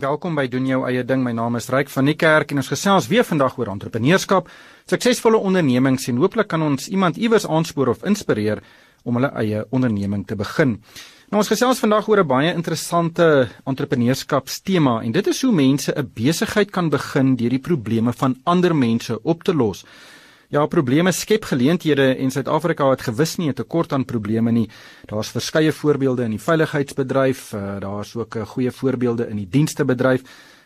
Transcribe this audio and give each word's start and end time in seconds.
Welkom 0.00 0.32
by 0.32 0.46
doen 0.48 0.64
jou 0.64 0.78
eie 0.88 1.02
ding. 1.04 1.20
My 1.20 1.34
naam 1.36 1.58
is 1.58 1.66
Ryk 1.68 1.90
van 1.92 2.06
die 2.08 2.14
Kerk 2.16 2.54
en 2.54 2.62
ons 2.62 2.70
gesels 2.72 3.10
weer 3.10 3.24
vandag 3.28 3.58
oor 3.60 3.68
entrepreneurskap, 3.68 4.46
suksesvolle 4.88 5.36
ondernemings 5.36 6.08
en 6.08 6.22
hooplik 6.22 6.48
kan 6.48 6.62
ons 6.64 6.86
iemand 6.88 7.18
iewers 7.20 7.44
aanspoor 7.44 7.90
of 7.92 8.06
inspireer 8.08 8.62
om 9.04 9.18
hulle 9.18 9.28
eie 9.42 9.60
onderneming 9.68 10.22
te 10.24 10.38
begin. 10.40 10.78
Nou 11.28 11.42
ons 11.42 11.52
gesels 11.52 11.82
vandag 11.84 12.08
oor 12.08 12.22
'n 12.24 12.32
baie 12.32 12.54
interessante 12.54 13.50
entrepreneurskapstema 13.66 15.02
en 15.04 15.12
dit 15.12 15.26
is 15.26 15.42
hoe 15.42 15.52
mense 15.52 15.92
'n 15.92 16.10
besigheid 16.14 16.70
kan 16.70 16.88
begin 16.88 17.36
deur 17.36 17.50
die 17.50 17.66
probleme 17.68 18.12
van 18.12 18.40
ander 18.44 18.74
mense 18.74 19.22
op 19.22 19.42
te 19.44 19.52
los. 19.52 19.84
Ja, 20.50 20.64
probleme 20.66 21.12
skep 21.14 21.44
geleenthede 21.46 22.08
en 22.18 22.32
Suid-Afrika 22.34 22.88
het 22.90 23.04
gewis 23.06 23.36
nie 23.36 23.48
'n 23.48 23.54
tekort 23.54 23.92
aan 23.92 24.04
probleme 24.04 24.50
nie. 24.50 24.68
Daar's 25.06 25.30
verskeie 25.30 25.72
voorbeelde 25.72 26.24
in 26.24 26.30
die 26.30 26.40
veiligheidsbedryf, 26.40 27.52
uh, 27.52 27.78
daar's 27.78 28.16
ook 28.16 28.34
uh, 28.34 28.46
goeie 28.46 28.70
voorbeelde 28.70 29.28
in 29.28 29.36
die 29.36 29.48
dienstebedryf 29.48 30.22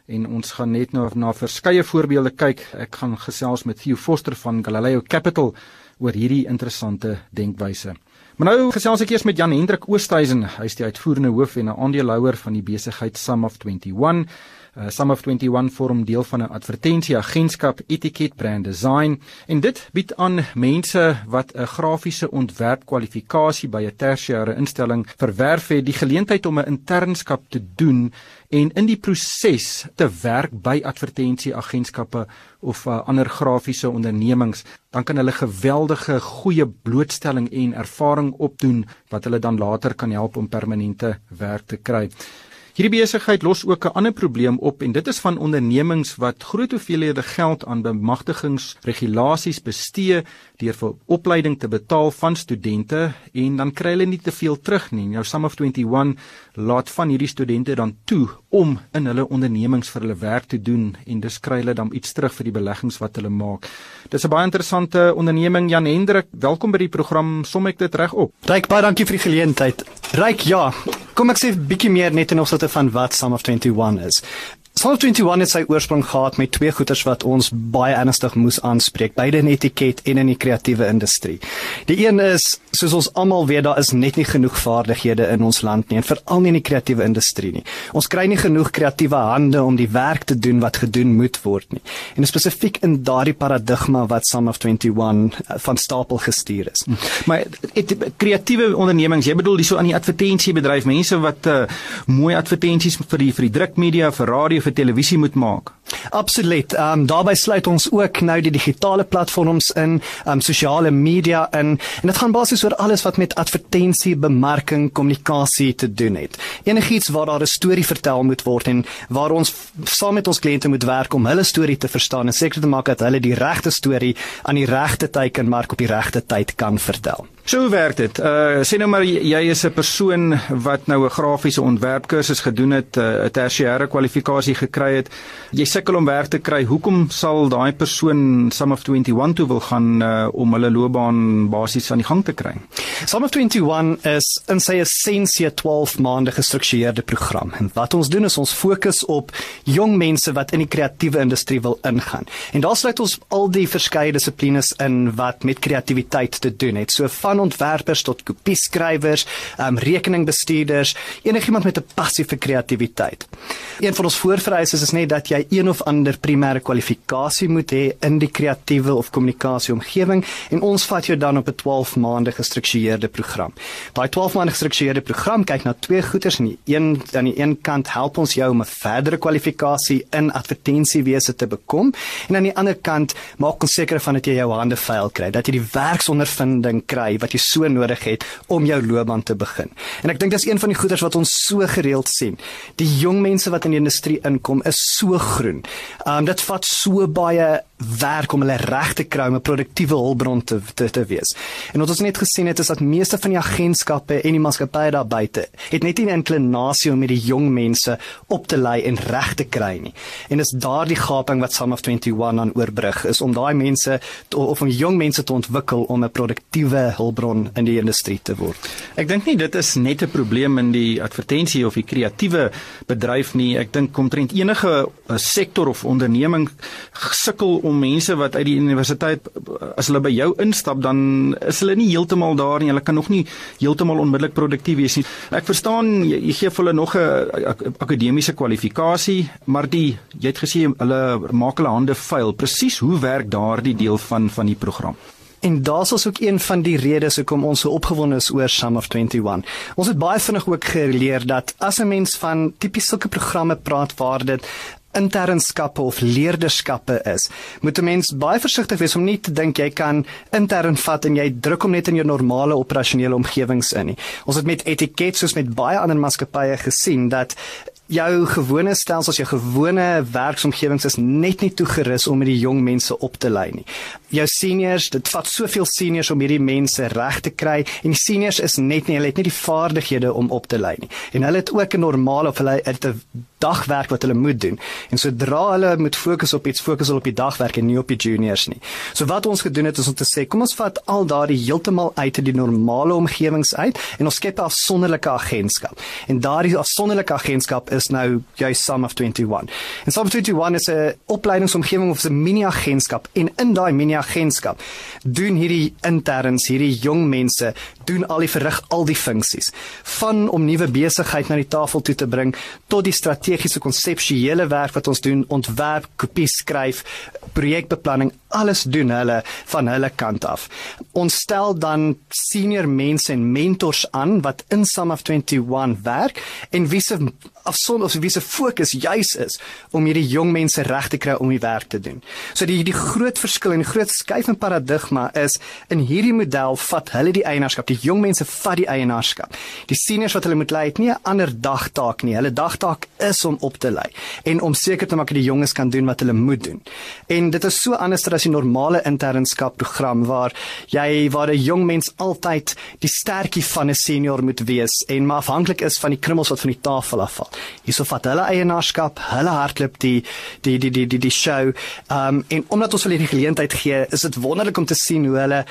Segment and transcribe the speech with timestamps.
[0.06, 2.60] en ons gaan net nou na verskeie voorbeelde kyk.
[2.72, 5.54] Ek gaan gesels met Theo Foster van Galileo Capital
[5.98, 7.94] oor hierdie interessante denkwyse.
[8.36, 10.44] Maar nou gesels ek eers met Jan Hendrik Oosthuizen.
[10.56, 14.26] Hy is die uitvoerende hoof en 'n aandeelhouer van die besigheid Sum of 21.
[14.74, 20.16] Uh, Sum of 21 vorm deel van 'n advertensieagentskap Etiquette Brand Design en dit bied
[20.16, 26.58] aan mense wat 'n grafiese ontwerpkwalifikasie by 'n tersiêre instelling verwerf het die geleentheid om
[26.58, 28.12] 'n internskap te doen
[28.48, 32.26] en in die proses te werk by advertensieagentskappe
[32.60, 39.24] of uh, ander grafiese ondernemings dan kan hulle geweldige goeie blootstelling en ervaring opdoen wat
[39.24, 42.10] hulle dan later kan help om permanente werk te kry.
[42.74, 46.70] Hierdie besigheid los ook 'n ander probleem op en dit is van ondernemings wat groot
[46.70, 50.24] hoeveelhede geld aan bemagtigingsregulasies bestee
[50.56, 54.90] deur vir opleiding te betaal van studente en dan kry hulle nie te veel terug
[54.90, 55.06] nie.
[55.06, 56.16] Nou Sum of 21
[56.54, 60.96] laat van hierdie studente dan toe om in hulle ondernemings vir hulle werk te doen
[61.06, 63.70] en dis kry hulle dan iets terug vir die beleggings wat hulle maak.
[64.08, 66.26] Dis 'n baie interessante onderneming Jan Hendrik.
[66.30, 67.44] Welkom by die program.
[67.44, 68.32] Som ek dit reg op?
[68.46, 69.84] Ryk baie dankie vir die geleentheid.
[70.12, 70.72] Ryk ja.
[71.14, 74.16] Kom ek sê bietjie meer net in opsigte van wat Sum of 21 is.
[74.74, 79.12] Solve 21 het sy oorsprong gehad met twee goeters wat ons baie ernstig moes aanspreek,
[79.14, 81.36] beide in etiket en in die kreatiewe industrie.
[81.86, 82.42] Die een is,
[82.74, 86.06] soos ons almal weet, daar is net nie genoeg vaardighede in ons land nie, en
[86.08, 87.62] veral nie in die kreatiewe industrie nie.
[87.94, 91.70] Ons kry nie genoeg kreatiewe hande om die werk te doen wat gedoen moet word
[91.78, 91.84] nie.
[92.18, 96.82] En spesifiek in daardie paradigma wat of 21 eh, van stapel gestuur is.
[97.30, 97.46] Maar
[97.76, 101.62] het kreatiewe ondernemings, jy bedoel dis so aan die advertensiebedryf, mense wat uh,
[102.10, 105.72] mooi advertensies vir die vir die drukmedia, vir radio vir televisie moet maak.
[106.10, 106.72] Absoluut.
[106.74, 111.46] Ehm um, daarbey sluit ons ook nou die digitale platforms in, ehm um, sosiale media
[111.52, 116.38] in en dit gaan basies oor alles wat met advertensie, bemarking, kommunikasie te doen het.
[116.64, 119.54] Enigiets waar daar 'n storie vertel moet word en waar ons
[119.84, 122.84] saam met ons kliënte moet werk om hulle storie te verstaan en seker te maak
[122.84, 126.54] dat hulle die regte storie aan die regte tyd kan mark op die regte tyd
[126.54, 127.26] kan vertel.
[127.44, 128.18] So werk dit.
[128.24, 130.32] Uh sê nou maar jy is 'n persoon
[130.64, 135.10] wat nou 'n grafiese ontwerpkursus gedoen het, 'n uh, tersiêre kwalifikasie gekry het.
[135.50, 136.64] Jy sukkel om werk te kry.
[136.64, 141.90] Hoekom sal daai persoon Sum of 21 toe wil gaan uh, om hulle loopbaan basies
[141.90, 142.54] aan die gang te kry?
[143.06, 147.52] Sum of 21 is in sy essensie 12 maande gestruktureerde program.
[147.58, 149.30] En wat ons doen is ons fokus op
[149.64, 152.24] jong mense wat in die kreatiewe industrie wil ingaan.
[152.52, 156.90] En daar sluit ons al die verskeie dissiplines in wat met kreatiwiteit te doen het.
[156.90, 159.26] So van van ontwerpers tot kopieskrywers,
[159.60, 163.26] um, rekeningbestuurders, enigiemand met 'n passie vir kreatiwiteit.
[163.80, 167.92] Een van ons voorvereistes is net dat jy een of ander primêre kwalifikasie moet hê
[168.00, 172.32] in die kreatiewe of kommunikasie omgewing en ons vat jou dan op 'n 12 maande
[172.32, 173.52] gestruktureerde program.
[173.92, 177.60] Daai 12 maande gestruktureerde program kyk na twee goeters en die een aan die een
[177.60, 181.92] kant help ons jou om 'n verdere kwalifikasie in advertensiewese te bekom
[182.28, 185.30] en aan die ander kant maak ons seker van dat jy jou hande vuil kry,
[185.30, 189.72] dat jy die werksondervinding kry wat jy so nodig het om jou loopbaan te begin.
[190.04, 192.38] En ek dink dis een van die goeders wat ons so gereeld sien.
[192.80, 195.64] Die jong mense wat in die industrie inkom is so groen.
[196.06, 200.44] Um dit vat so baie werk om hulle reg te kry om 'n produktiewe hulpbron
[200.44, 201.34] te, te te wees.
[201.72, 204.90] En wat ons net gesien het is dat meeste van die agentskappe en die maatskappye
[204.90, 208.82] daar buite het net nie 'n inklinasie om met die jong mense op te lei
[208.82, 209.94] en reg te kry nie.
[210.28, 214.36] En dis daardie gaping wat Sum of 21 aan oorbrug is om daai mense te,
[214.36, 218.56] of om jong mense te ontwikkel om 'n produktiewe hulpbron in die industrie te word.
[218.94, 222.50] Ek dink nie dit is net 'n probleem in die advertensie of die kreatiewe
[222.86, 223.58] bedryf nie.
[223.58, 226.48] Ek dink omtrent enige eh, sektor of onderneming
[227.10, 229.28] sukkel om mense wat uit die universiteit
[229.74, 230.98] as hulle by jou instap dan
[231.48, 232.70] is hulle nie heeltemal daar nie.
[232.72, 233.24] Hulle kan nog nie
[233.60, 235.06] heeltemal onmiddellik produktief wees nie.
[235.34, 240.44] Ek verstaan jy, jy gee vir hulle nog 'n akademiese kwalifikasie, maar die jy het
[240.44, 242.32] gesê hulle maak hulle hande vuil.
[242.32, 244.96] Presies hoe werk daardie deel van van die program?
[245.44, 248.76] En daar's ons ook een van die redes hoekom ons so opgewonde is oor Sum
[248.76, 249.44] of 21.
[249.76, 253.94] Ons het baie vinnig ook geleer dat as 'n mens van tipies sulke programme praat
[253.94, 254.46] waar dit
[254.96, 257.28] internskappe of leerderskappe is,
[257.60, 261.16] moet 'n mens baie versigtig wees om nie te dink jy kan intern vat en
[261.16, 263.96] jy druk hom net in jou normale operasionele omgewings in nie.
[264.24, 267.34] Ons het met etiket soos met baie ander maatskappye gesien dat
[267.92, 273.18] jou gewone stelsels, jou gewone werksomgewings is net nie toegerus om hierdie jong mense op
[273.20, 273.66] te lei nie.
[274.14, 278.40] Jou seniors, dit vat soveel seniors om hierdie mense reg te kry en die seniors
[278.44, 280.90] is net nie, hulle het nie die vaardighede om op te lei nie.
[281.18, 283.00] En hulle het ook 'n normale of hulle het 'n
[283.44, 284.58] dagwerk wat hulle moet doen.
[284.90, 287.88] En sodra hulle moet fokus op iets, fokus hulle op die dagwerk en nie op
[287.88, 288.60] die juniors nie.
[288.92, 291.92] So wat ons gedoen het is om te sê, kom ons vat al daardie heeltemal
[291.94, 295.80] uit uit die normale omgewings uit en ons skep 'n afsonderlike agentskap.
[296.06, 299.50] En daardie afsonderlike agentskap is nou juist Sum of 21.
[299.84, 303.72] En Sum of 21 is 'n opleidingsomgewing of 'n mini-agentskap en in daai
[304.04, 304.60] mini-agentskap
[305.04, 307.52] doen hierdie interns, hierdie jong mense
[307.86, 309.52] doen al die verrig al die funksies
[310.00, 312.34] van om nuwe besigheid na die tafel toe te bring
[312.68, 316.84] tot die strategiese konseptuele werk wat ons doen, ontwerp, kopie skryf,
[317.34, 319.22] projekbeplanning, alles doen hulle
[319.52, 320.48] van hulle kant af.
[320.92, 326.68] Ons stel dan senior mense en mentors aan wat in Sum of 21 werk en
[326.68, 326.98] wie se
[327.44, 329.38] afson of wie se fokus juis is
[329.70, 332.00] om hierdie jong mense reg te kry om die werk te doen.
[332.32, 335.38] So die die groot verskil en die groot skuif in paradigma is
[335.72, 339.36] in hierdie model vat hulle die eienaarskap, die jong mense vat die eienaarskap.
[339.70, 342.16] Die seniors wat hulle moet lei het nie 'n ander dagtaak nie.
[342.16, 343.90] Hulle dagtaak is om op te lei
[344.24, 346.62] en om seker te maak dat die jonges kan doen wat hulle moet doen.
[347.06, 350.32] En dit is so anders as die normale internskap program waar
[350.68, 355.16] jy waar 'n jong mens altyd die sterkie van 'n senior moet wees en maar
[355.16, 357.28] afhanklik is van die krummels wat van die tafel afval.
[357.64, 360.00] Hierso vat hulle eienaarskap, hulle hardloop die
[360.46, 361.52] die die die die die show.
[361.90, 365.18] Um en omdat ons hulle die geleentheid gee, is dit wonderlik om te sien hoe
[365.18, 365.44] hulle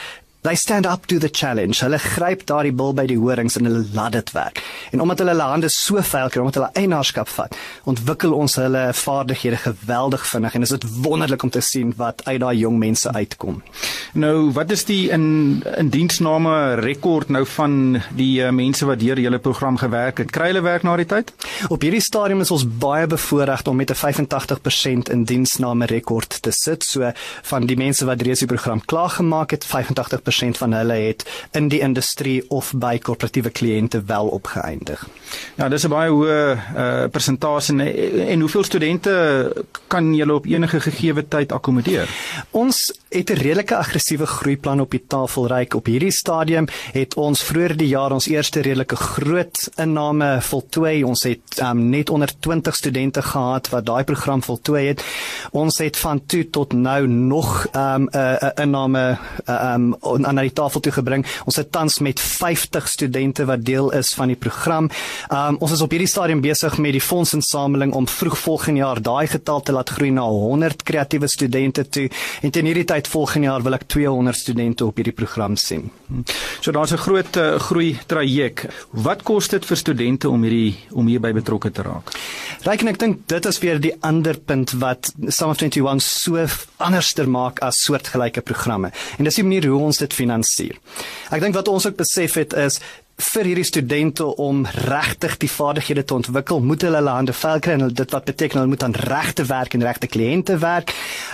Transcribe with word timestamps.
They 0.44 0.56
stand 0.56 0.86
up 0.86 1.06
to 1.08 1.20
the 1.20 1.30
challenge. 1.30 1.80
Hulle 1.80 1.98
gryp 2.04 2.42
daardie 2.50 2.74
bil 2.76 2.92
by 2.92 3.06
die 3.08 3.16
horings 3.16 3.56
en 3.56 3.64
hulle 3.70 3.86
laat 3.96 4.12
dit 4.18 4.32
werk. 4.36 4.60
En 4.92 5.00
omdat 5.00 5.22
hulle 5.24 5.32
hulle 5.32 5.46
hande 5.48 5.70
so 5.72 6.02
vuil 6.04 6.32
kry, 6.34 6.42
omdat 6.44 6.58
hulle 6.60 6.82
eienaarskap 6.82 7.32
vat, 7.32 7.56
ontwikkel 7.88 8.36
ons 8.36 8.58
hulle 8.60 8.82
vaardighede 9.00 9.62
geweldig 9.64 10.26
vinnig 10.28 10.58
en 10.60 10.66
dit 10.68 10.74
is 10.76 10.98
wonderlik 11.06 11.48
om 11.48 11.54
te 11.56 11.64
sien 11.64 11.96
wat 11.96 12.26
uit 12.28 12.42
daai 12.44 12.58
jong 12.60 12.76
mense 12.82 13.14
uitkom. 13.16 13.62
Nou, 14.14 14.52
wat 14.54 14.72
is 14.72 14.86
die 14.86 15.10
in 15.10 15.64
in 15.78 15.90
diensname 15.90 16.76
rekord 16.76 17.30
nou 17.30 17.46
van 17.46 18.02
die 18.14 18.44
uh, 18.46 18.52
mense 18.54 18.86
wat 18.86 19.00
deur 19.00 19.20
julle 19.20 19.40
program 19.40 19.78
gewerk 19.78 20.18
het? 20.22 20.30
Kry 20.30 20.52
hulle 20.52 20.62
werk 20.62 20.84
na 20.84 20.96
die 20.96 21.08
tyd? 21.10 21.34
Op 21.74 21.82
hierdie 21.82 22.02
stadium 22.02 22.44
is 22.46 22.52
ons 22.54 22.66
baie 22.66 23.08
bevoorreg 23.08 23.66
om 23.66 23.76
met 23.76 23.90
'n 23.90 23.98
85% 23.98 25.10
in 25.10 25.24
diensname 25.24 25.86
rekord 25.86 26.42
te 26.42 26.52
sit. 26.52 26.84
So 26.84 27.12
van 27.42 27.66
die 27.66 27.78
mense 27.78 28.06
wat 28.06 28.22
reeds 28.22 28.40
die 28.40 28.48
program 28.48 28.86
klaar 28.86 29.10
gemaak 29.10 29.52
het, 29.52 29.66
85 29.66 30.22
90% 30.22 30.58
van 30.58 30.74
hulle 30.74 30.94
het 30.94 31.26
in 31.52 31.68
die 31.68 31.80
industrie 31.80 32.44
of 32.50 32.74
by 32.76 32.98
korporatiewe 33.00 33.50
kliënte 33.50 34.04
wel 34.06 34.28
opgeëindig. 34.28 35.08
Ja, 35.56 35.70
dis 35.70 35.86
'n 35.86 35.90
baie 35.90 36.10
hoë 36.10 36.58
uh, 36.76 37.10
persentasie 37.10 37.74
en, 37.74 37.82
en 38.28 38.40
hoeveel 38.40 38.64
studente 38.64 39.14
kan 39.88 40.16
julle 40.16 40.34
op 40.34 40.46
enige 40.46 40.80
gegee 40.80 41.28
tyd 41.28 41.52
akkommodeer? 41.52 42.10
Ons 42.52 42.94
het 43.10 43.30
'n 43.30 43.34
redelike 43.34 43.76
aggressiewe 43.76 44.03
groeiplan 44.12 44.82
op 44.84 44.92
die 44.92 45.04
tafel 45.08 45.48
reik. 45.48 45.76
Op 45.76 45.86
hierdie 45.86 46.12
stadium 46.12 46.68
het 46.94 47.16
ons 47.20 47.44
vroeër 47.44 47.76
die 47.78 47.88
jaar 47.88 48.12
ons 48.12 48.28
eerste 48.28 48.62
redelike 48.62 48.96
groot 48.96 49.70
inname 49.80 50.42
voltooi. 50.42 51.04
Ons 51.04 51.24
het 51.24 51.60
um, 51.64 51.90
net 51.90 52.10
onder 52.10 52.32
20 52.40 52.76
studente 52.76 53.22
gehad 53.22 53.70
wat 53.70 53.86
daai 53.86 54.04
program 54.04 54.44
voltooi 54.44 54.88
het. 54.88 55.04
Ons 55.52 55.78
het 55.84 55.98
van 55.98 56.22
toe 56.26 56.44
tot 56.50 56.74
nou 56.74 57.08
nog 57.08 57.68
'n 57.74 57.80
um, 57.80 58.10
uh, 58.14 58.36
uh, 58.42 58.50
inname 58.64 59.18
uh, 59.50 59.74
um, 59.74 59.96
aan 60.02 60.36
die 60.36 60.54
tafel 60.54 60.80
toe 60.80 60.92
gebring. 60.92 61.26
Ons 61.46 61.56
het 61.56 61.72
tans 61.72 62.00
met 62.00 62.20
50 62.20 62.88
studente 62.88 63.46
wat 63.46 63.66
deel 63.66 63.92
is 63.92 64.14
van 64.14 64.28
die 64.28 64.36
program. 64.36 64.90
Um, 65.32 65.58
ons 65.60 65.72
is 65.72 65.82
op 65.82 65.92
hierdie 65.92 66.08
stadium 66.08 66.42
besig 66.42 66.78
met 66.78 66.92
die 66.92 67.02
fondsinsameling 67.02 67.94
om 67.94 68.08
vroeg 68.08 68.38
volgende 68.38 68.80
jaar 68.80 69.02
daai 69.02 69.28
getal 69.28 69.62
te 69.62 69.72
laat 69.72 69.90
groei 69.90 70.12
na 70.12 70.22
100 70.22 70.84
kreatiewe 70.84 71.28
studente 71.28 71.90
toe. 71.90 72.10
En 72.42 72.52
teen 72.52 72.66
hierdie 72.66 72.88
tyd 72.90 73.08
volgende 73.08 73.48
jaar 73.48 73.64
wil 73.64 73.74
ek 73.74 73.88
200 73.94 74.38
studente 74.38 74.86
op 74.86 74.98
hierdie 74.98 75.14
program 75.14 75.56
sien. 75.60 75.92
So 76.60 76.72
daar's 76.72 76.92
'n 76.92 76.98
groot 76.98 77.38
uh, 77.38 77.60
groei 77.60 77.98
traject. 78.06 78.66
Wat 78.90 79.24
kos 79.24 79.48
dit 79.48 79.66
vir 79.66 79.78
studente 79.78 80.30
om 80.30 80.44
hierdie 80.44 80.76
om 80.92 81.08
hierby 81.08 81.34
betrokke 81.34 81.72
te 81.72 81.82
raak? 81.82 82.12
Ryk 82.64 82.82
en 82.82 82.88
ek 82.88 83.00
dink 83.00 83.28
dit 83.28 83.46
is 83.46 83.60
weer 83.60 83.80
die 83.80 83.94
ander 84.02 84.40
punt 84.40 84.72
wat 84.72 85.12
Sum 85.28 85.50
of 85.50 85.62
21 85.62 86.02
so 86.02 86.48
anderster 86.78 87.30
maak 87.30 87.60
as 87.60 87.82
soortgelyke 87.84 88.42
programme. 88.42 88.92
En 89.18 89.24
dis 89.24 89.36
die 89.36 89.44
manier 89.44 89.68
hoe 89.68 89.82
ons 89.82 89.98
dit 89.98 90.14
finansier. 90.14 90.78
Ek 91.32 91.42
dink 91.42 91.54
wat 91.54 91.68
ons 91.68 91.86
ook 91.86 91.96
besef 91.96 92.34
het 92.34 92.54
is 92.54 92.80
vir 93.18 93.46
hierdie 93.46 93.66
studente 93.66 94.26
om 94.42 94.64
regtig 94.66 95.36
die 95.44 95.50
vaardighede 95.52 96.04
te 96.04 96.16
ontwikkel, 96.16 96.64
moet 96.66 96.82
hulle 96.82 96.98
hulle 96.98 97.14
hande 97.14 97.36
vuil 97.38 97.62
kry 97.62 97.76
en 97.78 97.94
dit 97.94 98.16
wat 98.16 98.26
beteken 98.26 98.60
hulle 98.60 98.72
moet 98.72 98.84
aan 98.84 98.96
regte 98.98 99.46
werk 99.50 99.76
en 99.78 99.86
regte 99.86 100.10
kliënte 100.10 100.58
werk. 100.62 100.94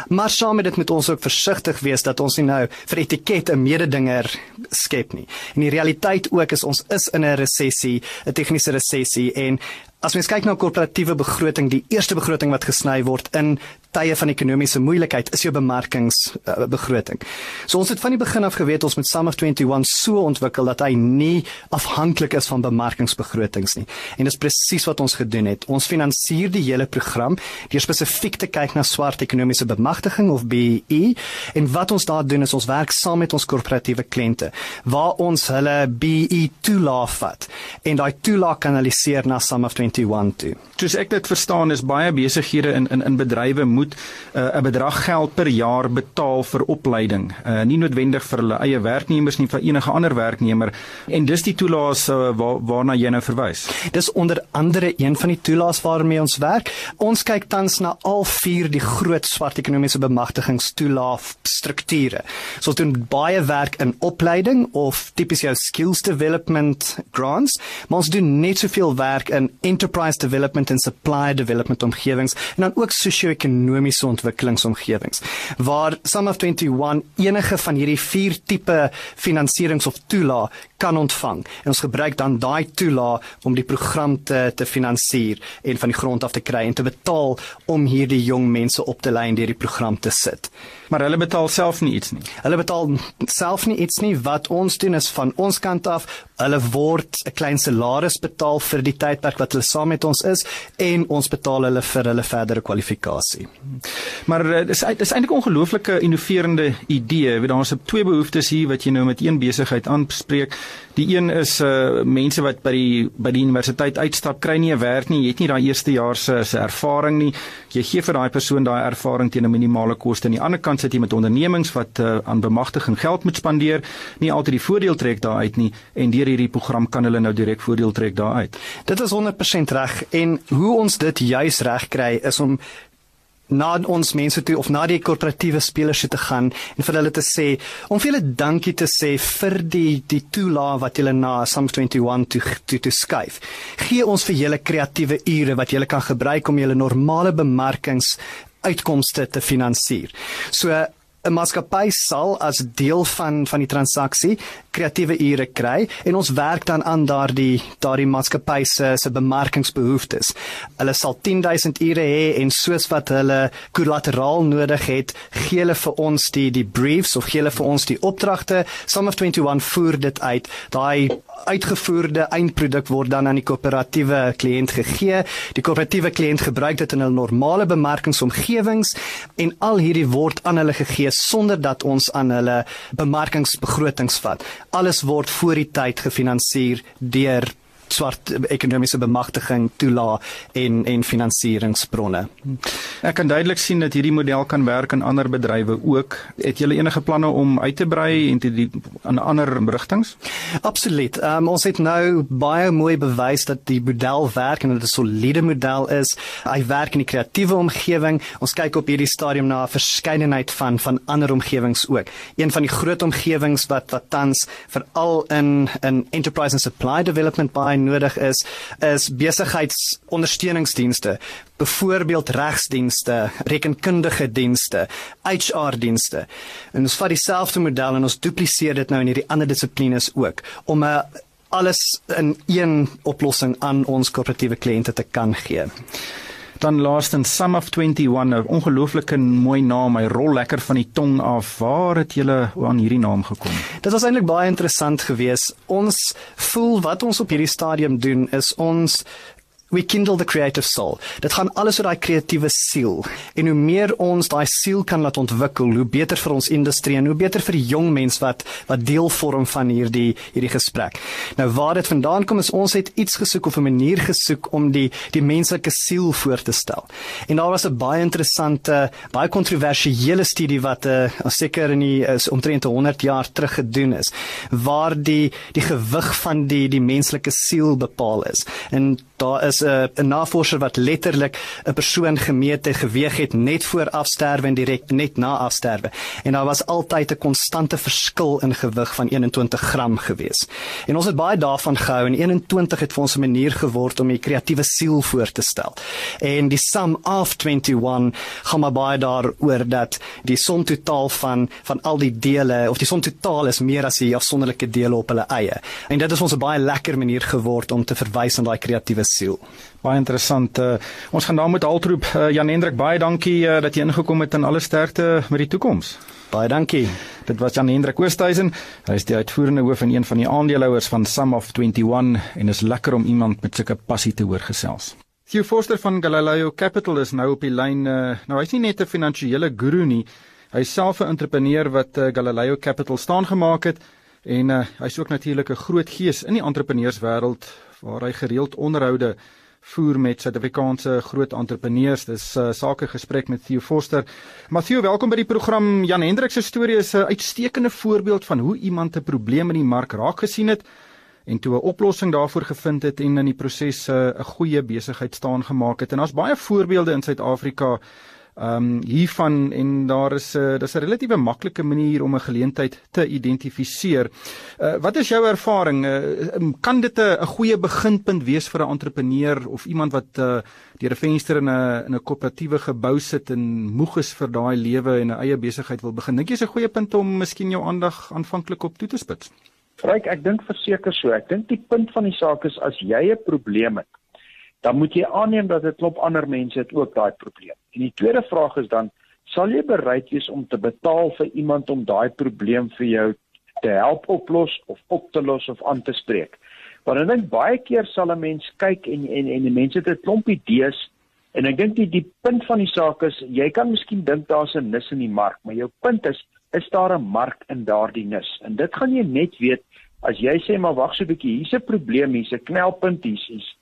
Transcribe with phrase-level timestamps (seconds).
[0.10, 3.50] Maar saam met dit moet ons ook versigtig wees dat ons nie nou vir etiket
[3.50, 4.28] 'n mededinger
[4.70, 5.28] skep nie.
[5.56, 9.60] En die realiteit ook is ons is in 'n resessie, 'n tegniese resessie en
[10.00, 13.60] As mens kyk na korporatiewe begroting, die eerste begroting wat gesny word in
[13.96, 17.20] tye van ekonomiese moeilikheid is jou bemarkingsbegroting.
[17.22, 20.70] Uh, so ons het van die begin af geweet ons met Summer 21 so ontwikkel
[20.72, 23.86] dat hy nie afhanklik is van bemarkingsbegrotings nie.
[24.18, 25.68] En dis presies wat ons gedoen het.
[25.68, 27.38] Ons finansier die hele program
[27.70, 31.16] deur spesifiek te kyk na swart ekonomiese bemagtiging of BEE
[31.60, 34.52] en wat ons daar doen is ons werk saam met ons korporatiewe kliënte
[34.90, 37.50] waar ons hulle BEE toelaat vat
[37.90, 40.54] en daai toelaat kanaliseer na Summer 21 2021 toe.
[40.80, 44.62] Soos ek dit verstaan is baie besighede in in in bedrywe moet uh, 'n uh,
[44.70, 47.32] bedrag geld per jaar betaal vir opleiding.
[47.46, 50.74] Uh, nie noodwendig vir hulle eie werknemers nie, vir enige ander werknemer
[51.08, 53.68] en dis die toelaas uh, waar, waarna jy nou verwys.
[53.96, 56.72] Dis onder andere een van die toelaas waarmee ons werk.
[56.98, 62.24] Ons kyk tans na al vier die groot swart ekonomiese bemagtigingstoelaaf strukture.
[62.60, 67.58] So doen baie werk in opleiding of tipies jou skills development grants,
[67.88, 72.76] maar ons doen net soveel werk in enterprise development en supply development omgewings en dan
[72.76, 73.69] ook sosio-ekonomiese
[74.08, 75.22] ontwikkelingsomgewings
[75.58, 81.72] waar Sum of 21 enige van hierdie vier tipe finansierings of toelaat kan ontvang en
[81.74, 86.24] ons gebruik dan daai toelaat om die program te te finansier en van die grond
[86.24, 89.54] af te kry en te betaal om hierdie jong mense op te lei en deur
[89.54, 90.50] die program te sit.
[90.90, 92.24] Maar hulle betaal self nie iets nie.
[92.42, 92.96] Hulle betaal
[93.30, 94.16] self nie iets nie.
[94.26, 96.08] Wat ons doen is van ons kant af
[96.40, 100.46] Hulle word 'n klein salaris betaal vir die tydperk wat hulle saam met ons is
[100.80, 103.48] en ons betaal hulle vir hulle verdere kwalifikasie.
[104.32, 107.40] Maar uh, dis is eintlik 'n ongelooflike innoverende idee.
[107.40, 110.56] Weet daar's twee behoeftes hier wat jy nou met een besigheid aanspreek.
[110.94, 114.80] Die een is uh mense wat by die by die universiteit uitstap, kry nie 'n
[114.80, 117.34] werk nie, jy het nie daai eerste jaar se se ervaring nie.
[117.72, 120.28] Jy gee vir daai persoon daai ervaring teen 'n minimale koste.
[120.28, 123.82] Aan die ander kant sit jy met ondernemings wat uh, aan bemagtiging geld moet spandeer,
[124.20, 127.62] nie altyd die voordeel trek daaruit nie en deur hierdie program kan hulle nou direk
[127.62, 128.58] voordeel trek daaruit.
[128.86, 132.60] Dit is 100% reg en hoe ons dit juis reg kry is om
[133.50, 137.14] na ons mense toe of na die korporatiewe spelers toe te gaan en vir hulle
[137.16, 137.48] te sê
[137.90, 142.30] om vir hulle dankie te sê vir die die toelaag wat julle na Psalm 21
[142.30, 143.40] toe toe te skuif.
[143.88, 148.16] Gee ons vir julle kreatiewe ure wat julle kan gebruik om julle normale bemarkings
[148.66, 150.12] uitkomste te finansier.
[150.52, 150.74] So
[151.28, 154.38] 'n maatskappy sal as deel van van die transaksie
[154.72, 160.32] kreatiewe ure kry en ons werk dan aan daardie daardie maatskappy se se bemarkingsbehoeftes.
[160.78, 166.00] Hulle sal 10000 ure hê en soos wat hulle kollateraal nodig het, gee hulle vir
[166.00, 168.64] ons die die briefs of gee hulle vir ons die opdragte.
[168.86, 170.48] Some of 21 voer dit uit.
[170.72, 171.10] Daai
[171.50, 175.24] uitgevoerde eindproduk word dan aan die koöperatiewe kliënt gegee.
[175.58, 178.96] Die koöperatiewe kliënt gebruik dit in hul normale bemarkingsomgewings
[179.40, 182.66] en al hierdie word aan hulle gegee sonder dat ons aan hulle
[182.98, 184.44] bemarkingsbegrotings vat.
[184.70, 187.48] Alles word voor die tyd gefinansier deur
[187.94, 190.20] swart ekonomiese bemagtiging toela
[190.54, 192.28] en en finansieringsbronne.
[193.02, 196.18] Ek kan duidelik sien dat hierdie model kan werk in ander bedrywe ook.
[196.38, 198.70] Het julle enige planne om uit te brei en te die
[199.04, 200.16] aan ander rigtings?
[200.62, 201.18] Absoluut.
[201.24, 205.42] Um, ons het nou baie mooi bewys dat die model werk en dit 'n soliede
[205.42, 206.18] model is.
[206.44, 208.22] Hy werk in die kreatiewe omgewing.
[208.40, 212.08] Ons kyk op hierdie stadium na 'n verskeidenheid van van ander omgewings ook.
[212.36, 217.52] Een van die groot omgewings wat wat tans veral in in enterprise and supply development
[217.52, 218.46] baie nodig is
[218.86, 221.18] is besigheidsondersteuningsdienste
[221.60, 224.88] byvoorbeeld regsdienste, rekenkundige dienste,
[225.28, 226.24] HR-dienste.
[226.72, 230.44] En ons vat dieselfde model en ons dupliseer dit nou in hierdie ander dissiplines ook
[230.66, 235.66] om 'n uh, alles in een oplossing aan ons korporatiewe kliënte te kan gee.
[236.60, 239.96] Dan laastens Sum of 21, 'n ongelooflike mooi naam.
[239.96, 241.58] Hy rol lekker van die tong af.
[241.58, 243.52] Waar het julle aan hierdie naam gekom?
[243.82, 245.56] Dit was eintlik baie interessant geweest.
[245.66, 249.04] Ons voel wat ons op hierdie stadium doen is ons
[249.70, 251.00] we kindle the creative soul.
[251.20, 253.04] Dit gaan alles oor daai kreatiewe siel.
[253.38, 257.10] En hoe meer ons daai siel kan laat ontwikkel, hoe beter vir ons industrie en
[257.10, 260.98] hoe beter vir die jong mens wat wat deel vorm van hierdie hierdie gesprek.
[261.38, 264.72] Nou waar dit vandaan kom is ons het iets gesoek of 'n manier gesoek om
[264.72, 266.86] die die menslike siel voor te stel.
[267.28, 271.80] En daar was 'n baie interessante, baie kontroversiële studie wat 'n uh, eh, seker in
[271.80, 274.12] die is omtrent 100 jaar terug gedoen is
[274.50, 278.46] waar die die gewig van die die menslike siel bepaal is.
[278.70, 283.64] En daar is 'n uh, navorser wat letterlik 'n persoon gemeet het geweeg het net
[283.64, 285.92] voor afsterwe en direk net na afsterwe
[286.24, 290.48] en daar was altyd 'n konstante verskil in gewig van 21 gram gewees.
[290.88, 294.08] En ons het baie daarvan gehou en 21 het vir ons 'n manier geword om
[294.08, 295.74] die kreatiewe siel voor te stel.
[296.20, 301.82] En die sum of 21 gaan maar baie daaroor dat die som totaal van van
[301.82, 305.26] al die dele of die som totaal is meer as die afsonderlike dele op hulle
[305.28, 305.62] eie.
[305.88, 309.04] En dit is ons 'n baie lekker manier geword om te verwys aan daai kreatiewe
[309.04, 309.40] siel.
[309.82, 310.60] Baie interessant.
[310.60, 310.76] Uh,
[311.12, 314.34] ons gaan daar met altroep uh, Jan Hendrik baie dankie uh, dat jy ingekom het
[314.34, 315.98] en alle sterkte met die toekoms.
[316.30, 316.84] Baie dankie.
[317.26, 318.52] Dit was Jan Hendrik Oosthuizen.
[318.86, 322.50] Hy is die uitvoerende hoof en een van die aandeelhouers van Sum of 21 en
[322.50, 324.96] is lekker om iemand met sulke passie te hoor gesels.
[325.30, 327.86] Hugh Forster van Galileo Capital is nou op die lyn.
[327.86, 330.06] Uh, nou hy's nie net 'n finansiële guru nie.
[330.52, 333.78] Hy's self 'n entrepreneur wat uh, Galileo Capital staan gemaak het
[334.24, 337.46] en uh, hy's ook natuurlik 'n groot gees in die entrepreneurswêreld
[337.82, 339.16] waar hy gereeld onderhoude
[339.62, 342.06] voer met Suid-Afrikaanse groot entrepreneurs.
[342.06, 344.04] Dis 'n uh, sake gesprek met Theo Forster.
[344.50, 345.84] Matthew, welkom by die program.
[345.84, 349.64] Jan Hendrik se storie is 'n uitstekende voorbeeld van hoe iemand 'n probleem in die
[349.64, 350.64] mark raak gesien het
[351.26, 355.16] en toe 'n oplossing daarvoor gevind het en in die proses uh, 'n goeie besigheid
[355.16, 355.92] staan gemaak het.
[355.92, 357.80] En daar's baie voorbeelde in Suid-Afrika
[358.42, 362.82] um, hiervan en daar is 'n uh, dis 'n relatiewe maklike manier om 'n geleentheid
[362.92, 364.10] te identifiseer.
[364.60, 365.86] Uh, wat is jou ervaring?
[365.86, 370.42] Uh, kan dit 'n goeie beginpunt wees vir 'n entrepreneur of iemand wat uh,
[370.78, 373.40] deur 'n venster in 'n in 'n koöperatiewe gebou sit en
[373.72, 376.16] moeg is vir daai lewe en 'n eie besigheid wil begin?
[376.16, 379.32] Dink jy is 'n goeie punt om miskien jou aandag aanvanklik op toe te spits?
[379.84, 381.14] Ryk, ek dink verseker so.
[381.16, 383.88] Ek dink die punt van die saak is as jy 'n probleem het,
[384.62, 387.56] dan moet jy aanneem dat 'n klop ander mense het ook daai probleem.
[387.72, 388.92] En die tweede vraag is dan,
[389.24, 393.14] sal jy bereid wees om te betaal vir iemand om daai probleem vir jou
[393.62, 396.38] te help oplos of op te los of aan te spreek.
[396.84, 399.88] Want ek dink baie keer sal 'n mens kyk en en en die mense het
[399.88, 400.80] 'n klomp idees
[401.34, 404.56] en ek dink die die punt van die saak is jy kan miskien dink daar's
[404.56, 408.06] 'n nis in die mark, maar jou punt is is daar 'n mark in daardie
[408.06, 408.40] nis?
[408.44, 409.64] En dit gaan jy net weet
[410.02, 413.56] as jy sê maar wag so 'n bietjie, hier's 'n probleem, hier's 'n knelpunt, hier's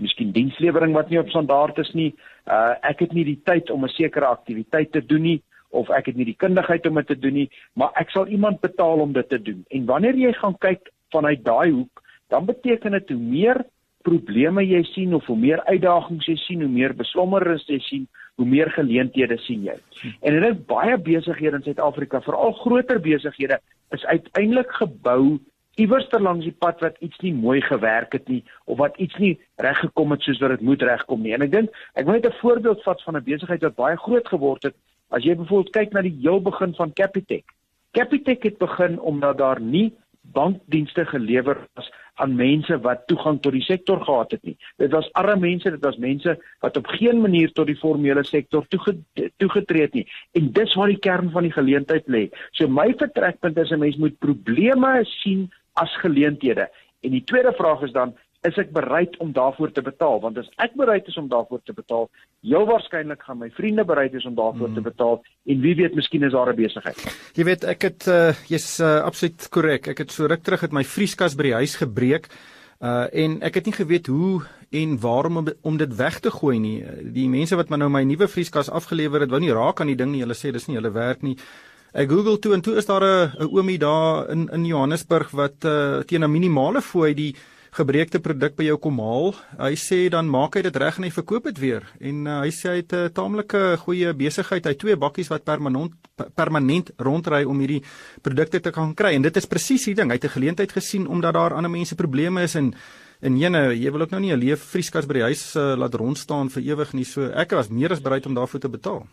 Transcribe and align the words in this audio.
miskien 0.00 0.32
dienslewering 0.32 0.94
wat 0.94 1.10
nie 1.10 1.20
op 1.20 1.28
standaard 1.28 1.78
is 1.78 1.92
nie. 1.94 2.14
Uh 2.46 2.74
ek 2.82 3.00
het 3.06 3.12
nie 3.12 3.24
die 3.24 3.40
tyd 3.44 3.70
om 3.70 3.84
'n 3.84 3.94
sekere 3.96 4.26
aktiwiteit 4.26 4.92
te 4.92 5.04
doen 5.06 5.22
nie 5.22 5.42
of 5.70 5.90
ek 5.90 6.06
het 6.06 6.16
nie 6.16 6.24
die 6.24 6.38
kundigheid 6.38 6.86
om 6.88 6.94
dit 6.94 7.06
te 7.06 7.18
doen 7.18 7.34
nie, 7.34 7.48
maar 7.76 7.92
ek 8.00 8.10
sal 8.10 8.26
iemand 8.26 8.60
betaal 8.60 9.00
om 9.04 9.12
dit 9.12 9.28
te 9.28 9.38
doen. 9.42 9.64
En 9.68 9.84
wanneer 9.84 10.16
jy 10.16 10.32
gaan 10.32 10.56
kyk 10.58 10.92
vanuit 11.12 11.44
daai 11.44 11.70
hoek, 11.70 12.02
dan 12.28 12.46
beteken 12.46 12.96
dit 12.96 13.08
hoe 13.08 13.20
meer 13.20 13.64
probleme 14.06 14.64
jy 14.64 14.82
sien 14.94 15.14
of 15.14 15.26
hoe 15.26 15.36
meer 15.36 15.60
uitdagings 15.66 16.26
jy 16.26 16.36
sien, 16.36 16.62
hoe 16.64 16.72
meer 16.72 16.94
beslommernis 16.96 17.66
jy 17.68 17.78
sien, 17.84 18.06
hoe 18.38 18.46
meer 18.46 18.70
geleenthede 18.70 19.36
sien 19.44 19.66
jy. 19.66 19.76
En 20.22 20.36
dit 20.38 20.46
is 20.48 20.64
baie 20.70 20.96
besighede 20.96 21.60
in 21.60 21.66
Suid-Afrika, 21.66 22.22
veral 22.24 22.54
groter 22.62 23.00
besighede, 23.02 23.58
is 23.92 24.04
uiteindelik 24.04 24.72
gebou 24.80 25.38
iewers 25.78 26.08
ter 26.10 26.22
langs 26.22 26.44
die 26.44 26.54
pad 26.64 26.80
wat 26.82 26.96
iets 27.04 27.20
nie 27.22 27.32
mooi 27.34 27.60
gewerk 27.62 28.16
het 28.16 28.28
nie 28.28 28.42
of 28.66 28.78
wat 28.78 28.96
iets 28.98 29.16
nie 29.22 29.34
reg 29.62 29.78
gekom 29.84 30.14
het 30.14 30.26
soos 30.26 30.40
wat 30.42 30.56
dit 30.56 30.66
moet 30.70 30.82
regkom 30.82 31.22
nie. 31.22 31.34
En 31.36 31.46
ek 31.46 31.52
dink 31.52 31.78
ek 31.94 32.04
wil 32.06 32.18
net 32.18 32.26
'n 32.26 32.40
voorbeeld 32.40 32.82
vat 32.82 33.02
van 33.02 33.16
'n 33.16 33.24
besigheid 33.24 33.62
wat 33.62 33.76
baie 33.76 33.96
groot 33.96 34.28
geword 34.28 34.62
het. 34.62 34.76
As 35.10 35.24
jy 35.24 35.34
byvoorbeeld 35.34 35.72
kyk 35.72 35.92
na 35.92 36.02
die 36.02 36.18
heel 36.20 36.40
begin 36.40 36.74
van 36.74 36.92
Capitec. 36.92 37.44
Capitec 37.92 38.42
het 38.42 38.58
begin 38.58 39.00
omdat 39.00 39.38
daar 39.38 39.60
nie 39.60 39.94
bankdienste 40.32 41.06
gelewer 41.06 41.56
was 41.74 41.90
aan 42.14 42.34
mense 42.34 42.78
wat 42.82 43.06
toegang 43.06 43.38
tot 43.40 43.52
die 43.52 43.62
sektor 43.62 44.00
gehad 44.04 44.30
het 44.30 44.42
nie. 44.42 44.56
Dit 44.76 44.90
was 44.90 45.12
arme 45.12 45.36
mense, 45.40 45.70
dit 45.70 45.84
was 45.84 45.96
mense 45.96 46.34
wat 46.60 46.76
op 46.76 46.86
geen 46.86 47.20
manier 47.20 47.52
tot 47.52 47.66
die 47.66 47.78
formele 47.78 48.24
sektor 48.24 48.66
toegetree 48.68 49.82
het 49.82 49.94
nie. 49.94 50.06
En 50.32 50.50
dis 50.52 50.74
waar 50.74 50.92
die 50.92 50.98
kern 50.98 51.30
van 51.30 51.46
die 51.46 51.54
geleentheid 51.54 52.10
lê. 52.10 52.28
So 52.50 52.68
my 52.68 52.90
vertrekpunt 52.96 53.58
is 53.58 53.70
'n 53.70 53.78
mens 53.78 53.96
moet 53.96 54.18
probleme 54.18 55.04
sien 55.04 55.48
as 55.82 55.94
geleenthede. 56.02 56.68
En 57.00 57.14
die 57.14 57.24
tweede 57.24 57.52
vraag 57.56 57.82
is 57.86 57.94
dan 57.94 58.16
is 58.46 58.58
ek 58.60 58.70
bereid 58.74 59.16
om 59.22 59.32
daarvoor 59.34 59.72
te 59.74 59.82
betaal? 59.82 60.20
Want 60.22 60.38
as 60.38 60.50
ek 60.62 60.76
bereid 60.78 61.08
is 61.10 61.16
om 61.18 61.26
daarvoor 61.30 61.62
te 61.66 61.74
betaal 61.74 62.06
heel 62.46 62.66
waarskynlik 62.68 63.24
gaan 63.26 63.40
my 63.40 63.48
vriende 63.54 63.84
bereid 63.84 64.14
is 64.14 64.26
om 64.28 64.36
daarvoor 64.38 64.70
mm. 64.70 64.76
te 64.78 64.84
betaal. 64.84 65.16
En 65.50 65.64
wie 65.64 65.74
weet 65.78 65.96
miskien 65.98 66.22
is 66.22 66.32
daar 66.32 66.52
'n 66.52 66.56
besigheid. 66.56 67.02
Jy 67.34 67.44
weet 67.44 67.64
ek 67.64 67.82
het 67.82 68.06
uh, 68.06 68.30
jy's 68.46 68.78
uh, 68.78 69.02
absoluut 69.02 69.48
korrek. 69.48 69.90
Ek 69.90 69.98
het 69.98 70.14
so 70.14 70.26
ruk 70.26 70.42
terug 70.42 70.60
het 70.60 70.72
my 70.72 70.84
vrieskas 70.84 71.34
by 71.34 71.50
die 71.50 71.58
huis 71.58 71.74
gebreek 71.76 72.30
uh, 72.78 73.06
en 73.10 73.42
ek 73.42 73.58
het 73.58 73.66
nie 73.66 73.74
geweet 73.74 74.06
hoe 74.06 74.46
en 74.70 75.00
waarom 75.00 75.36
om, 75.36 75.48
om 75.62 75.76
dit 75.76 75.96
weg 75.96 76.20
te 76.20 76.30
gooi 76.30 76.58
nie. 76.58 76.84
Die 77.02 77.28
mense 77.28 77.56
wat 77.56 77.70
my 77.70 77.76
nou 77.76 77.90
my 77.90 78.04
nuwe 78.04 78.28
vrieskas 78.28 78.70
afgelewer 78.70 79.20
het 79.20 79.30
wou 79.30 79.40
nie 79.40 79.52
raak 79.52 79.80
aan 79.80 79.90
die 79.90 79.98
ding 79.98 80.12
nie. 80.12 80.22
Hulle 80.22 80.38
sê 80.38 80.52
dis 80.52 80.68
nie 80.68 80.78
hulle 80.78 80.94
werk 80.94 81.22
nie 81.22 81.38
Ek 81.96 82.10
Google 82.10 82.36
toe 82.36 82.52
en 82.52 82.60
toe 82.60 82.74
is 82.76 82.86
daar 82.86 83.04
'n 83.04 83.48
oomie 83.48 83.78
daar 83.78 84.28
in 84.28 84.48
in 84.52 84.64
Johannesburg 84.64 85.30
wat 85.30 85.64
uh, 85.64 86.00
teen 86.04 86.22
'n 86.22 86.30
minimale 86.30 86.82
fooi 86.82 87.14
die 87.14 87.34
gebreekte 87.70 88.20
produk 88.20 88.56
by 88.56 88.64
jou 88.64 88.76
kom 88.76 88.98
haal. 88.98 89.34
Hy 89.58 89.74
sê 89.74 90.08
dan 90.10 90.28
maak 90.28 90.56
hy 90.56 90.62
dit 90.62 90.76
reg 90.76 90.98
en 90.98 91.04
hy 91.04 91.10
verkoop 91.10 91.44
dit 91.44 91.58
weer. 91.58 91.82
En 92.00 92.26
uh, 92.26 92.40
hy 92.40 92.50
sê 92.50 92.68
hy 92.68 92.76
het 92.82 92.92
'n 92.92 93.12
taamlike 93.12 93.78
goeie 93.84 94.12
besigheid. 94.12 94.66
Hy 94.66 94.74
twee 94.74 94.96
bakkies 94.96 95.30
wat 95.30 95.44
permanent 95.44 95.92
permanent 96.34 96.90
rondry 96.98 97.44
om 97.44 97.58
hierdie 97.58 97.82
produkte 98.22 98.60
te 98.60 98.70
kan 98.70 98.94
kry. 98.94 99.14
En 99.14 99.22
dit 99.22 99.36
is 99.36 99.46
presies 99.46 99.84
die 99.84 99.94
ding. 99.94 100.10
Hy 100.10 100.16
het 100.16 100.24
'n 100.24 100.36
geleentheid 100.36 100.72
gesien 100.72 101.06
omdat 101.06 101.34
daar 101.34 101.54
ander 101.54 101.70
mense 101.70 101.94
probleme 101.94 102.42
is 102.42 102.54
en 102.54 102.74
en 103.20 103.38
jene, 103.38 103.74
jy 103.74 103.90
wil 103.90 104.02
ook 104.02 104.10
nou 104.10 104.20
nie 104.20 104.32
'n 104.32 104.38
leef 104.38 104.60
vrieskas 104.60 105.06
by 105.06 105.14
die 105.14 105.22
huis 105.22 105.56
uh, 105.56 105.74
laat 105.74 105.94
rondstaan 105.94 106.50
vir 106.50 106.62
ewig 106.62 106.92
nie. 106.92 107.04
So 107.04 107.22
ek 107.22 107.50
was 107.50 107.68
meer 107.68 107.92
as 107.92 108.00
bereid 108.00 108.26
om 108.26 108.34
daarvoor 108.34 108.60
te 108.60 108.68
betaal. 108.68 109.06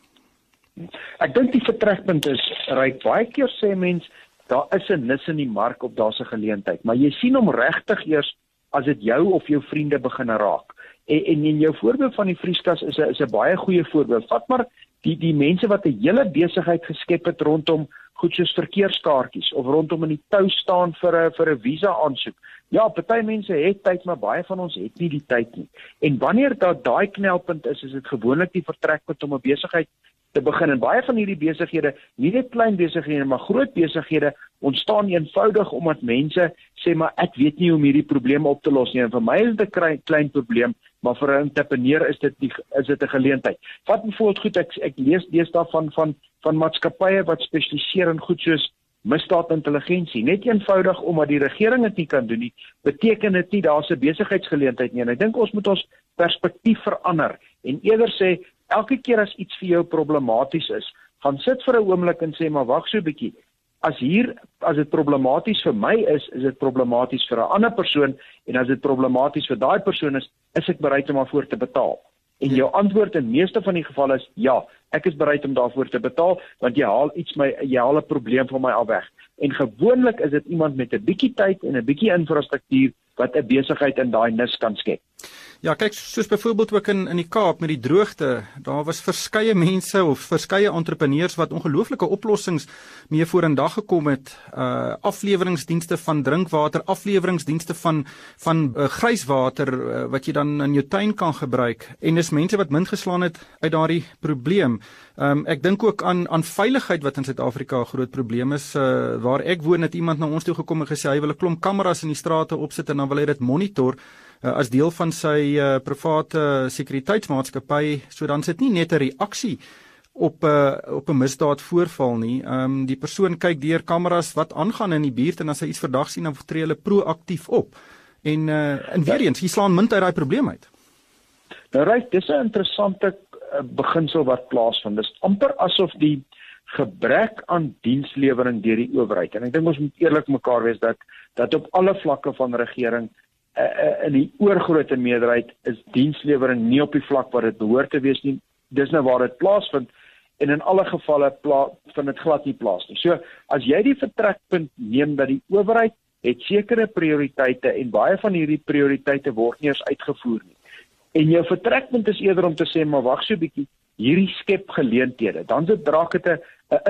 Ek 1.23 1.31
dink 1.35 1.53
die 1.53 1.63
vertrekpunt 1.63 2.25
is 2.27 2.41
ryk 2.75 2.97
baie 3.03 3.27
keer 3.31 3.51
sê 3.61 3.69
mens 3.79 4.07
daar 4.51 4.67
is 4.77 4.89
'n 4.89 5.07
nis 5.07 5.27
in 5.31 5.37
die 5.39 5.51
mark 5.59 5.83
op 5.83 5.95
daar's 5.95 6.19
'n 6.19 6.31
geleentheid, 6.31 6.83
maar 6.83 6.95
jy 6.95 7.11
sien 7.11 7.35
hom 7.35 7.49
regtig 7.49 8.05
eers 8.07 8.35
as 8.73 8.85
dit 8.85 9.01
jou 9.01 9.31
of 9.33 9.47
jou 9.47 9.61
vriende 9.71 9.99
begin 9.99 10.29
raak. 10.29 10.73
En 11.07 11.23
en 11.25 11.45
in 11.45 11.59
jou 11.59 11.73
voorbeeld 11.77 12.15
van 12.15 12.27
die 12.27 12.41
vrieskas 12.43 12.81
is 12.81 12.97
'n 12.97 13.09
is 13.09 13.21
'n 13.21 13.31
baie 13.31 13.55
goeie 13.55 13.85
voorbeeld. 13.85 14.27
Vat 14.27 14.47
maar 14.47 14.65
die 15.01 15.17
die 15.17 15.33
mense 15.33 15.67
wat 15.67 15.85
'n 15.85 15.99
hele 16.01 16.25
besigheid 16.29 16.85
geskep 16.85 17.25
het 17.25 17.41
rondom 17.41 17.87
goed 18.13 18.33
soos 18.33 18.53
verkeerskaartjies 18.53 19.53
of 19.53 19.65
rondom 19.65 20.03
in 20.03 20.09
die 20.09 20.23
tou 20.29 20.49
staan 20.49 20.93
vir 20.93 21.13
'n 21.15 21.31
vir 21.37 21.51
'n 21.51 21.59
visa 21.59 21.91
aansoek. 22.05 22.35
Ja, 22.69 22.87
party 22.87 23.21
mense 23.21 23.53
het 23.53 23.83
tyd, 23.83 24.03
maar 24.05 24.17
baie 24.17 24.43
van 24.43 24.59
ons 24.59 24.75
het 24.75 24.99
nie 24.99 25.09
die 25.09 25.25
tyd 25.25 25.55
nie. 25.55 25.69
En 26.01 26.17
wanneer 26.17 26.57
daar 26.57 26.81
daai 26.81 27.07
knelpunt 27.07 27.65
is, 27.65 27.83
is 27.83 27.91
dit 27.91 28.07
gewoonlik 28.07 28.51
die 28.51 28.63
vertrekpunt 28.63 29.23
om 29.23 29.33
'n 29.33 29.41
besigheid 29.41 29.87
te 30.35 30.43
begin 30.43 30.73
en 30.73 30.81
baie 30.83 31.03
van 31.07 31.19
hierdie 31.19 31.39
besighede, 31.39 31.93
nie 32.21 32.31
net 32.35 32.51
klein 32.51 32.75
besighede 32.79 33.25
maar 33.25 33.43
groot 33.47 33.71
besighede 33.73 34.33
ontstaan 34.59 35.11
eenvoudig 35.13 35.71
omdat 35.71 36.01
mense 36.01 36.49
sê 36.83 36.95
maar 36.95 37.15
ek 37.23 37.39
weet 37.39 37.59
nie 37.59 37.71
hoe 37.71 37.79
om 37.79 37.87
hierdie 37.87 38.07
probleme 38.09 38.51
op 38.51 38.61
te 38.65 38.73
los 38.73 38.91
nie 38.93 39.05
en 39.05 39.13
vir 39.13 39.23
my 39.23 39.37
is 39.43 39.55
dit 39.55 39.77
'n 39.79 40.01
klein 40.03 40.29
probleem 40.29 40.75
maar 41.05 41.15
vir 41.15 41.31
'n 41.31 41.47
entrepreneur 41.47 42.07
is 42.09 42.19
dit 42.19 42.35
die, 42.39 42.51
is 42.79 42.87
dit 42.87 43.03
'n 43.03 43.15
geleentheid. 43.17 43.57
Vat 43.85 44.03
byvoorbeeld 44.03 44.39
goed 44.39 44.57
ek 44.57 44.71
ek 44.81 44.95
lees 44.97 45.25
deesdae 45.31 45.65
van 45.71 45.91
van 45.91 46.15
van 46.43 46.57
maatskappye 46.57 47.23
wat 47.23 47.41
spesialiseer 47.41 48.09
in 48.09 48.19
goed 48.19 48.41
soos 48.41 48.71
misdaadintelligensie. 49.01 50.23
Net 50.23 50.45
eenvoudig 50.45 51.01
omdat 51.01 51.27
die 51.27 51.39
regering 51.39 51.83
dit 51.83 51.97
nie 51.97 52.05
kan 52.05 52.27
doen 52.27 52.39
nie, 52.39 52.53
beteken 52.83 53.33
dit 53.33 53.51
nie 53.51 53.61
daar's 53.61 53.89
'n 53.89 53.99
besigheidsgeleentheid 53.99 54.93
nie. 54.93 55.01
En 55.01 55.09
ek 55.09 55.19
dink 55.19 55.37
ons 55.37 55.51
moet 55.51 55.67
ons 55.67 55.87
perspektief 56.15 56.79
verander 56.83 57.39
en 57.63 57.79
eerder 57.81 58.09
sê 58.09 58.39
elke 58.77 58.97
keer 58.97 59.21
as 59.23 59.33
iets 59.41 59.57
vir 59.61 59.69
jou 59.69 59.83
problematies 59.83 60.69
is, 60.69 60.87
gaan 61.23 61.37
sit 61.43 61.63
vir 61.65 61.79
'n 61.79 61.87
oomblik 61.89 62.21
en 62.21 62.33
sê 62.33 62.49
maar 62.49 62.65
wag 62.65 62.87
so 62.87 62.97
'n 62.97 63.07
bietjie. 63.09 63.33
As 63.81 63.97
hier 63.99 64.33
as 64.61 64.75
dit 64.75 64.89
problematies 64.89 65.61
vir 65.63 65.73
my 65.73 65.95
is, 66.15 66.23
is 66.33 66.43
dit 66.43 66.57
problematies 66.59 67.27
vir 67.29 67.39
'n 67.39 67.51
ander 67.55 67.71
persoon 67.71 68.17
en 68.47 68.55
as 68.55 68.67
dit 68.67 68.81
problematies 68.81 69.47
vir 69.47 69.57
daai 69.57 69.79
persoon 69.79 70.15
is, 70.15 70.29
is 70.55 70.69
ek 70.69 70.79
bereid 70.79 71.09
om 71.09 71.15
daarvoor 71.15 71.47
te 71.47 71.57
betaal. 71.57 71.99
En 72.39 72.49
jou 72.49 72.71
antwoord 72.71 73.15
in 73.15 73.31
meeste 73.31 73.61
van 73.61 73.73
die 73.73 73.83
gevalle 73.83 74.15
is 74.15 74.29
ja, 74.35 74.65
ek 74.91 75.05
is 75.05 75.15
bereid 75.15 75.45
om 75.45 75.53
daarvoor 75.53 75.89
te 75.89 75.99
betaal 75.99 76.39
want 76.59 76.75
jy 76.75 76.85
haal 76.85 77.11
iets 77.15 77.35
my 77.35 77.53
jy 77.61 77.79
haal 77.79 77.97
'n 77.97 78.07
probleem 78.07 78.47
van 78.47 78.61
my 78.61 78.71
af 78.71 78.87
weg. 78.87 79.05
En 79.37 79.51
gewoonlik 79.51 80.19
is 80.19 80.31
dit 80.31 80.45
iemand 80.45 80.75
met 80.75 80.93
'n 80.93 81.03
bietjie 81.03 81.33
tyd 81.33 81.63
en 81.63 81.77
'n 81.77 81.85
bietjie 81.85 82.13
infrastruktuur 82.13 82.91
wat 83.15 83.35
'n 83.35 83.47
besigheid 83.47 83.97
in 83.97 84.11
daai 84.11 84.31
nis 84.31 84.57
kan 84.57 84.75
skep. 84.75 84.99
Ja, 85.65 85.73
kyk, 85.73 85.95
soos 85.97 86.27
byvoorbeeld 86.29 86.71
ook 86.75 86.87
in 86.93 87.07
in 87.09 87.17
die 87.17 87.25
Kaap 87.25 87.63
met 87.63 87.71
die 87.71 87.79
droogte, 87.81 88.43
daar 88.61 88.83
was 88.85 88.99
verskeie 89.01 89.55
mense 89.57 90.03
of 90.05 90.27
verskeie 90.29 90.69
entrepreneurs 90.69 91.35
wat 91.39 91.55
ongelooflike 91.57 92.05
oplossings 92.05 92.67
mee 93.09 93.25
vorendag 93.25 93.73
gekom 93.79 94.11
het. 94.11 94.35
Uh 94.53 94.93
afleweringsdienste 95.01 95.97
van 95.97 96.21
drinkwater, 96.23 96.83
afleweringsdienste 96.85 97.73
van 97.73 98.03
van 98.45 98.61
uh, 98.75 98.85
grijswater 98.85 99.71
uh, 99.73 100.03
wat 100.13 100.29
jy 100.29 100.35
dan 100.37 100.61
in 100.61 100.75
jou 100.77 100.83
tuin 100.87 101.15
kan 101.17 101.33
gebruik. 101.33 101.87
En 101.99 102.21
dis 102.21 102.29
mense 102.29 102.57
wat 102.61 102.69
min 102.69 102.85
geslaan 102.85 103.25
het 103.25 103.39
uit 103.59 103.71
daardie 103.71 104.03
probleem. 104.19 104.77
Um 105.17 105.47
ek 105.49 105.63
dink 105.63 105.83
ook 105.83 106.03
aan 106.03 106.27
aan 106.29 106.43
veiligheid 106.43 107.01
wat 107.01 107.17
in 107.17 107.25
Suid-Afrika 107.25 107.79
'n 107.79 107.89
groot 107.95 108.11
probleem 108.11 108.53
is. 108.53 108.75
Uh 108.75 109.17
waar 109.17 109.41
ek 109.41 109.63
woon 109.63 109.81
het 109.81 109.95
iemand 109.95 110.19
na 110.19 110.29
ons 110.29 110.43
toe 110.43 110.55
gekom 110.55 110.85
en 110.85 110.93
gesê 110.93 111.09
hy 111.09 111.19
wil 111.19 111.33
'n 111.33 111.41
klomp 111.41 111.61
kameras 111.61 112.03
in 112.03 112.13
die 112.13 112.21
strate 112.21 112.55
opsit 112.55 112.89
en 112.89 112.97
dan 112.97 113.09
wil 113.09 113.17
hy 113.17 113.25
dit 113.25 113.39
monitor 113.39 113.97
uh, 114.45 114.53
as 114.59 114.69
deel 114.69 114.91
van 114.91 115.11
sy 115.11 115.55
uh, 115.57 115.79
private 115.83 116.69
sekuriteitsmaatskappy, 116.69 118.01
so 118.09 118.27
dan 118.29 118.43
sit 118.43 118.61
nie 118.61 118.69
net 118.69 118.93
'n 118.93 119.01
reaksie 119.07 119.57
op 120.13 120.43
'n 120.43 120.47
uh, 120.47 120.95
op 120.95 121.09
'n 121.09 121.17
misdaad 121.17 121.61
voorval 121.61 122.15
nie. 122.17 122.43
Ehm 122.43 122.63
um, 122.63 122.85
die 122.85 122.97
persoon 122.97 123.37
kyk 123.37 123.61
deur 123.61 123.83
kameras 123.83 124.33
wat 124.33 124.53
aangaan 124.53 124.93
in 124.93 125.01
die 125.01 125.11
buurt 125.11 125.39
en 125.39 125.49
as 125.49 125.59
hy 125.59 125.67
iets 125.67 125.83
verdag 125.83 126.09
sien, 126.09 126.23
dan 126.23 126.35
tree 126.45 126.61
hulle 126.61 126.75
proaktief 126.75 127.49
op. 127.49 127.75
En 128.23 128.47
uh 128.47 128.93
en 128.93 129.03
weer 129.03 129.21
eens, 129.21 129.39
hier 129.39 129.49
slaan 129.49 129.73
munt 129.73 129.93
uit 129.93 130.01
daai 130.01 130.13
probleem 130.13 130.49
uit. 130.49 130.69
Nou 131.71 131.83
reg, 131.83 132.09
dis 132.09 132.27
'n 132.27 132.45
interessante 132.45 133.17
beginsel 133.63 134.23
wat 134.23 134.47
plaasvind. 134.47 134.95
Dis 134.95 135.17
amper 135.19 135.55
asof 135.57 135.91
die 135.91 136.23
gebrek 136.75 137.43
aan 137.45 137.75
dienslewering 137.81 138.61
deur 138.63 138.79
die 138.81 138.89
owerheid 138.97 139.35
en 139.37 139.45
ek 139.47 139.53
dink 139.53 139.69
ons 139.69 139.79
moet 139.79 140.01
eerlik 140.01 140.27
mekaar 140.27 140.65
wees 140.65 140.79
dat 140.81 140.97
dat 141.39 141.53
op 141.53 141.67
alle 141.77 141.93
vlakke 142.01 142.33
van 142.33 142.55
regering 142.55 143.09
uh, 143.57 144.05
in 144.07 144.13
die 144.13 144.25
oorgrootste 144.43 144.97
meerderheid 144.97 145.51
is 145.63 145.77
dienslewering 145.95 146.61
nie 146.69 146.81
op 146.83 146.95
die 146.95 147.03
vlak 147.07 147.31
wat 147.33 147.43
dit 147.43 147.57
behoort 147.57 147.91
te 147.91 147.99
wees 147.99 148.21
nie. 148.23 148.39
Dis 148.75 148.91
nou 148.91 149.03
waar 149.07 149.27
dit 149.27 149.37
plaasvind 149.37 149.91
en 150.43 150.49
in 150.51 150.61
alle 150.61 150.83
gevalle 150.85 151.29
vind 151.95 152.09
dit 152.11 152.19
glad 152.19 152.45
nie 152.45 152.57
plaas 152.59 152.87
nie. 152.89 152.97
So 152.99 153.19
as 153.55 153.63
jy 153.63 153.81
die 153.85 153.95
vertrekpunt 153.99 154.71
neem 154.75 155.15
dat 155.15 155.31
die 155.31 155.41
owerheid 155.53 155.95
het 156.25 156.41
sekere 156.41 156.87
prioriteite 156.87 157.71
en 157.71 157.93
baie 157.93 158.17
van 158.17 158.35
hierdie 158.35 158.61
prioriteite 158.65 159.31
word 159.37 159.61
nie 159.61 159.71
eens 159.71 159.83
uitgevoer 159.87 160.41
nie. 160.43 160.57
En 161.15 161.31
jou 161.31 161.45
vertrekpunt 161.47 162.07
is 162.11 162.19
eerder 162.19 162.49
om 162.49 162.55
te 162.59 162.67
sê 162.67 162.83
maar 162.83 163.05
wag 163.05 163.23
so 163.23 163.33
'n 163.33 163.39
bietjie, 163.39 163.67
hierdie 163.95 164.33
skep 164.41 164.69
geleenthede. 164.69 165.45
Dan 165.45 165.65
se 165.65 165.81
draak 165.81 166.11
dit 166.11 166.27
'n 166.27 166.39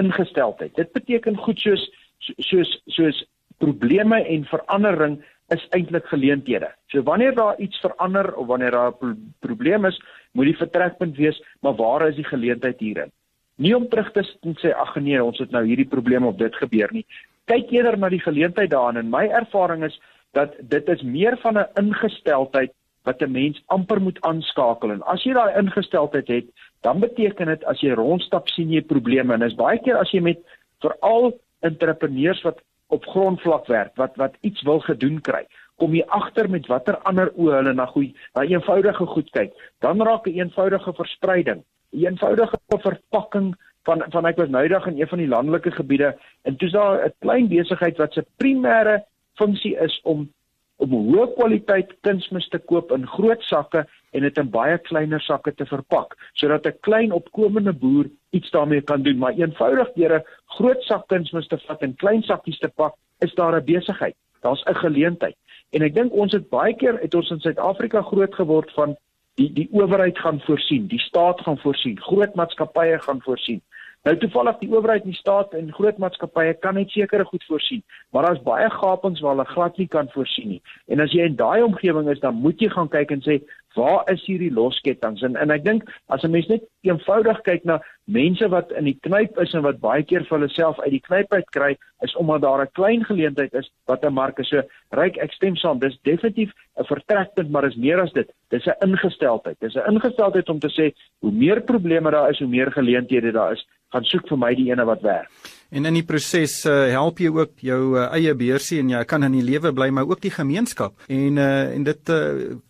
ingesteldheid. 0.01 0.75
Dit 0.75 0.91
beteken 0.91 1.37
goed 1.37 1.59
soos 1.59 1.91
soos 2.19 2.81
soos 2.87 3.25
probleme 3.57 4.23
en 4.25 4.45
verandering 4.45 5.23
is 5.53 5.67
eintlik 5.69 6.07
geleenthede. 6.09 6.71
So 6.87 7.03
wanneer 7.03 7.35
daar 7.35 7.59
iets 7.59 7.79
verander 7.79 8.33
of 8.35 8.47
wanneer 8.47 8.71
daar 8.71 8.91
'n 8.91 8.97
pro 8.97 9.13
probleem 9.39 9.85
is, 9.85 10.01
moet 10.31 10.45
die 10.45 10.57
vertrekpunt 10.57 11.15
wees, 11.17 11.43
maar 11.61 11.75
waar 11.75 12.07
is 12.07 12.15
die 12.15 12.27
geleentheid 12.27 12.79
hierin? 12.79 13.11
Nie 13.55 13.75
om 13.75 13.87
terug 13.89 14.11
te 14.11 14.23
sê 14.41 14.73
ag 14.73 14.95
nee, 14.95 15.23
ons 15.23 15.37
het 15.37 15.51
nou 15.51 15.65
hierdie 15.65 15.87
probleem 15.87 16.25
of 16.25 16.35
dit 16.35 16.55
gebeur 16.55 16.89
nie. 16.91 17.05
Kyk 17.45 17.71
eerder 17.71 17.97
na 17.97 18.09
die 18.09 18.19
geleentheid 18.19 18.69
daarin 18.69 18.97
en 18.97 19.09
my 19.09 19.27
ervaring 19.27 19.83
is 19.83 19.99
dat 20.31 20.55
dit 20.59 20.89
is 20.89 21.01
meer 21.01 21.37
van 21.37 21.57
'n 21.57 21.67
ingesteldheid 21.75 22.73
wat 23.03 23.21
'n 23.21 23.31
mens 23.31 23.63
amper 23.65 24.01
moet 24.01 24.21
aanskakel 24.21 24.91
en 24.91 25.01
as 25.01 25.23
jy 25.23 25.33
daai 25.33 25.57
ingesteldheid 25.57 26.27
het, 26.27 26.45
dan 26.81 26.99
beteken 26.99 27.45
dit 27.45 27.63
as 27.65 27.81
jy 27.81 27.93
rondstap 27.93 28.49
sien 28.49 28.71
jy 28.71 28.81
probleme 28.81 29.33
en 29.33 29.41
is 29.41 29.55
baie 29.55 29.79
keer 29.79 29.97
as 29.97 30.11
jy 30.11 30.21
met 30.21 30.39
veral 30.81 31.33
entrepreneurs 31.59 32.41
wat 32.41 32.61
op 32.87 33.05
grondvlak 33.05 33.67
werk 33.67 33.95
wat 33.95 34.15
wat 34.15 34.35
iets 34.41 34.61
wil 34.61 34.79
gedoen 34.79 35.21
kry 35.21 35.45
kom 35.81 35.95
jy 35.95 36.03
agter 36.07 36.49
met 36.49 36.67
watter 36.71 36.97
ander 37.09 37.31
oë 37.35 37.59
hulle 37.59 37.73
na 37.73 37.85
goeie 37.91 38.13
na 38.35 38.45
eenvoudige 38.47 39.05
goed 39.13 39.31
kyk 39.37 39.53
dan 39.85 40.01
raak 40.01 40.27
'n 40.27 40.39
eenvoudige 40.39 40.93
verspreiding 40.93 41.63
'n 41.93 42.05
eenvoudige 42.05 42.59
verpakking 42.69 43.55
van 43.83 44.03
van 44.09 44.25
ek 44.25 44.37
was 44.37 44.49
noudag 44.49 44.87
in 44.87 45.01
een 45.01 45.07
van 45.07 45.17
die 45.17 45.27
landelike 45.27 45.71
gebiede 45.71 46.15
en 46.43 46.57
toe's 46.57 46.71
daar 46.71 47.05
'n 47.05 47.13
klein 47.19 47.47
besigheid 47.47 47.97
wat 47.97 48.13
se 48.13 48.25
primêre 48.43 49.03
funksie 49.33 49.75
is 49.77 49.99
om 50.03 50.29
om 50.77 50.91
hoë 50.91 51.33
kwaliteit 51.35 51.93
kunsmis 52.01 52.47
te 52.51 52.59
koop 52.59 52.91
in 52.91 53.07
groot 53.07 53.41
sakke 53.41 53.85
en 54.15 54.25
dit 54.27 54.37
in 54.41 54.51
baie 54.51 54.77
kleiner 54.87 55.21
sakke 55.21 55.53
te 55.53 55.67
verpak 55.69 56.15
sodat 56.33 56.67
'n 56.67 56.79
klein 56.87 57.11
opkomende 57.11 57.73
boer 57.73 58.09
iets 58.31 58.51
daarmee 58.51 58.81
kan 58.81 59.03
doen. 59.03 59.17
Maar 59.17 59.33
eenvoudig 59.33 59.93
deur 59.95 60.15
'n 60.15 60.25
groot 60.57 60.81
sak 60.83 61.07
kunsmis 61.07 61.47
te 61.47 61.57
vat 61.67 61.81
en 61.81 61.95
klein 61.95 62.23
sakkies 62.23 62.59
te 62.59 62.71
pak 62.75 62.93
is 63.19 63.33
daar 63.35 63.55
'n 63.55 63.65
besigheid. 63.65 64.15
Daar's 64.41 64.63
'n 64.65 64.75
geleentheid. 64.75 65.35
En 65.71 65.81
ek 65.81 65.93
dink 65.93 66.13
ons 66.13 66.31
het 66.31 66.49
baie 66.49 66.75
keer 66.75 66.99
het 67.01 67.15
ons 67.15 67.29
in 67.29 67.39
Suid-Afrika 67.39 68.01
groot 68.01 68.35
geword 68.35 68.71
van 68.71 68.95
die 69.35 69.53
die 69.53 69.69
owerheid 69.71 70.17
gaan 70.17 70.39
voorsien 70.39 70.87
die 70.87 70.99
staat 70.99 71.41
gaan 71.41 71.57
voorsien 71.57 71.99
groot 71.99 72.35
maatskappye 72.35 72.99
gaan 72.99 73.21
voorsien. 73.21 73.61
Nou 74.05 74.13
toevallig 74.21 74.59
die 74.61 74.69
owerheid 74.69 75.01
en 75.01 75.15
die 75.15 75.17
staat 75.17 75.53
en 75.57 75.71
groot 75.73 75.97
maatskappye 75.97 76.53
kan 76.61 76.77
net 76.77 76.91
sekere 76.93 77.25
goed 77.25 77.43
voorsien, 77.49 77.81
maar 78.13 78.27
daar's 78.27 78.43
baie 78.45 78.67
gapings 78.69 79.21
waar 79.25 79.33
hulle 79.33 79.45
glad 79.49 79.79
nie 79.81 79.87
kan 79.87 80.11
voorsien 80.13 80.51
nie. 80.53 80.61
En 80.85 81.01
as 81.01 81.13
jy 81.15 81.25
in 81.25 81.37
daai 81.39 81.63
omgewing 81.65 82.11
is, 82.13 82.21
dan 82.21 82.37
moet 82.43 82.61
jy 82.61 82.69
gaan 82.69 82.91
kyk 82.93 83.15
en 83.15 83.23
sê, 83.25 83.39
waar 83.75 84.03
is 84.11 84.23
hierdie 84.25 84.51
losketTINGS? 84.53 85.23
En 85.27 85.35
en 85.35 85.51
ek 85.51 85.63
dink 85.63 85.83
as 86.07 86.23
'n 86.23 86.31
mens 86.31 86.47
net 86.47 86.63
eenvoudig 86.83 87.41
kyk 87.41 87.63
na 87.65 87.79
mense 88.05 88.47
wat 88.49 88.71
in 88.71 88.85
die 88.85 88.97
knyp 89.01 89.37
is 89.41 89.53
en 89.53 89.61
wat 89.61 89.79
baie 89.79 90.03
keer 90.03 90.23
vir 90.23 90.37
hulle 90.37 90.49
self 90.49 90.79
uit 90.79 90.91
die 90.91 91.05
knyp 91.07 91.33
uit 91.33 91.49
kry, 91.51 91.77
is 92.01 92.15
omdat 92.15 92.41
daar 92.41 92.61
'n 92.61 92.73
klein 92.73 93.03
geleentheid 93.03 93.53
is 93.53 93.71
wat 93.85 94.05
'n 94.05 94.13
mark 94.13 94.39
is. 94.39 94.49
So 94.49 94.61
ryk 94.91 95.17
ek 95.17 95.33
stem 95.33 95.55
saam, 95.55 95.79
dis 95.79 95.97
definitief 96.03 96.51
'n 96.77 96.83
vertrekpunt, 96.83 97.49
maar 97.51 97.65
is 97.65 97.75
meer 97.75 98.01
as 98.01 98.11
dit. 98.13 98.31
Dis 98.49 98.65
'n 98.65 98.75
ingesteldheid. 98.81 99.59
Dis 99.59 99.75
'n 99.75 99.91
ingesteldheid 99.93 100.49
om 100.49 100.59
te 100.59 100.69
sê 100.69 100.93
hoe 101.21 101.31
meer 101.31 101.61
probleme 101.61 102.11
daar 102.11 102.29
is, 102.29 102.39
hoe 102.39 102.47
meer 102.47 102.71
geleenthede 102.71 103.31
daar 103.31 103.51
is, 103.51 103.67
gaan 103.95 104.09
soek 104.11 104.27
vir 104.31 104.41
my 104.41 104.51
die 104.57 104.67
ene 104.71 104.85
wat 104.87 105.05
werk. 105.05 105.31
En 105.75 105.87
in 105.89 105.97
die 105.97 106.05
proses 106.05 106.59
uh, 106.69 106.85
help 106.93 107.19
jy 107.19 107.31
ook 107.33 107.63
jou 107.65 107.95
uh, 107.95 108.09
eie 108.15 108.35
beursie 108.37 108.81
en 108.83 108.91
jy 108.93 109.01
kan 109.09 109.25
in 109.27 109.39
die 109.39 109.45
lewe 109.45 109.73
bly 109.75 109.89
maar 109.95 110.07
ook 110.07 110.21
die 110.21 110.33
gemeenskap. 110.35 110.93
En 111.07 111.41
uh, 111.41 111.73
en 111.73 111.87
dit 111.87 112.13
uh, 112.13 112.21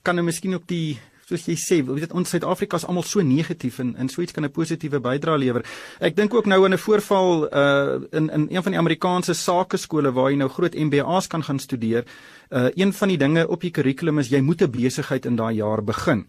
kan 0.06 0.18
nou 0.18 0.26
miskien 0.26 0.56
ook 0.56 0.68
die 0.70 0.98
soos 1.26 1.48
jy 1.50 1.56
sê, 1.58 1.80
weet 1.82 2.14
ons 2.14 2.30
Suid-Afrika 2.30 2.78
is 2.78 2.86
almal 2.86 3.06
so 3.08 3.24
negatief 3.26 3.80
en 3.82 3.96
in 4.02 4.10
so 4.14 4.22
iets 4.22 4.34
kan 4.34 4.46
'n 4.46 4.54
positiewe 4.54 5.00
bydrae 5.02 5.38
lewer. 5.42 5.64
Ek 6.00 6.16
dink 6.16 6.34
ook 6.34 6.46
nou 6.46 6.66
in 6.66 6.74
'n 6.74 6.78
voorval 6.78 7.50
uh 7.50 8.02
in 8.12 8.30
in 8.30 8.48
een 8.52 8.64
van 8.64 8.72
die 8.72 8.80
Amerikaanse 8.80 9.34
sakeskole 9.34 10.14
waar 10.14 10.30
jy 10.30 10.38
nou 10.38 10.50
groot 10.50 10.76
MBA's 10.76 11.28
kan 11.28 11.44
gaan 11.44 11.60
studeer. 11.60 12.06
Uh 12.52 12.70
een 12.76 12.94
van 12.94 13.08
die 13.10 13.18
dinge 13.18 13.48
op 13.48 13.62
die 13.62 13.72
kurrikulum 13.72 14.20
is 14.20 14.30
jy 14.30 14.42
moet 14.42 14.62
'n 14.62 14.72
besigheid 14.72 15.26
in 15.26 15.36
daai 15.36 15.56
jaar 15.56 15.84
begin. 15.84 16.28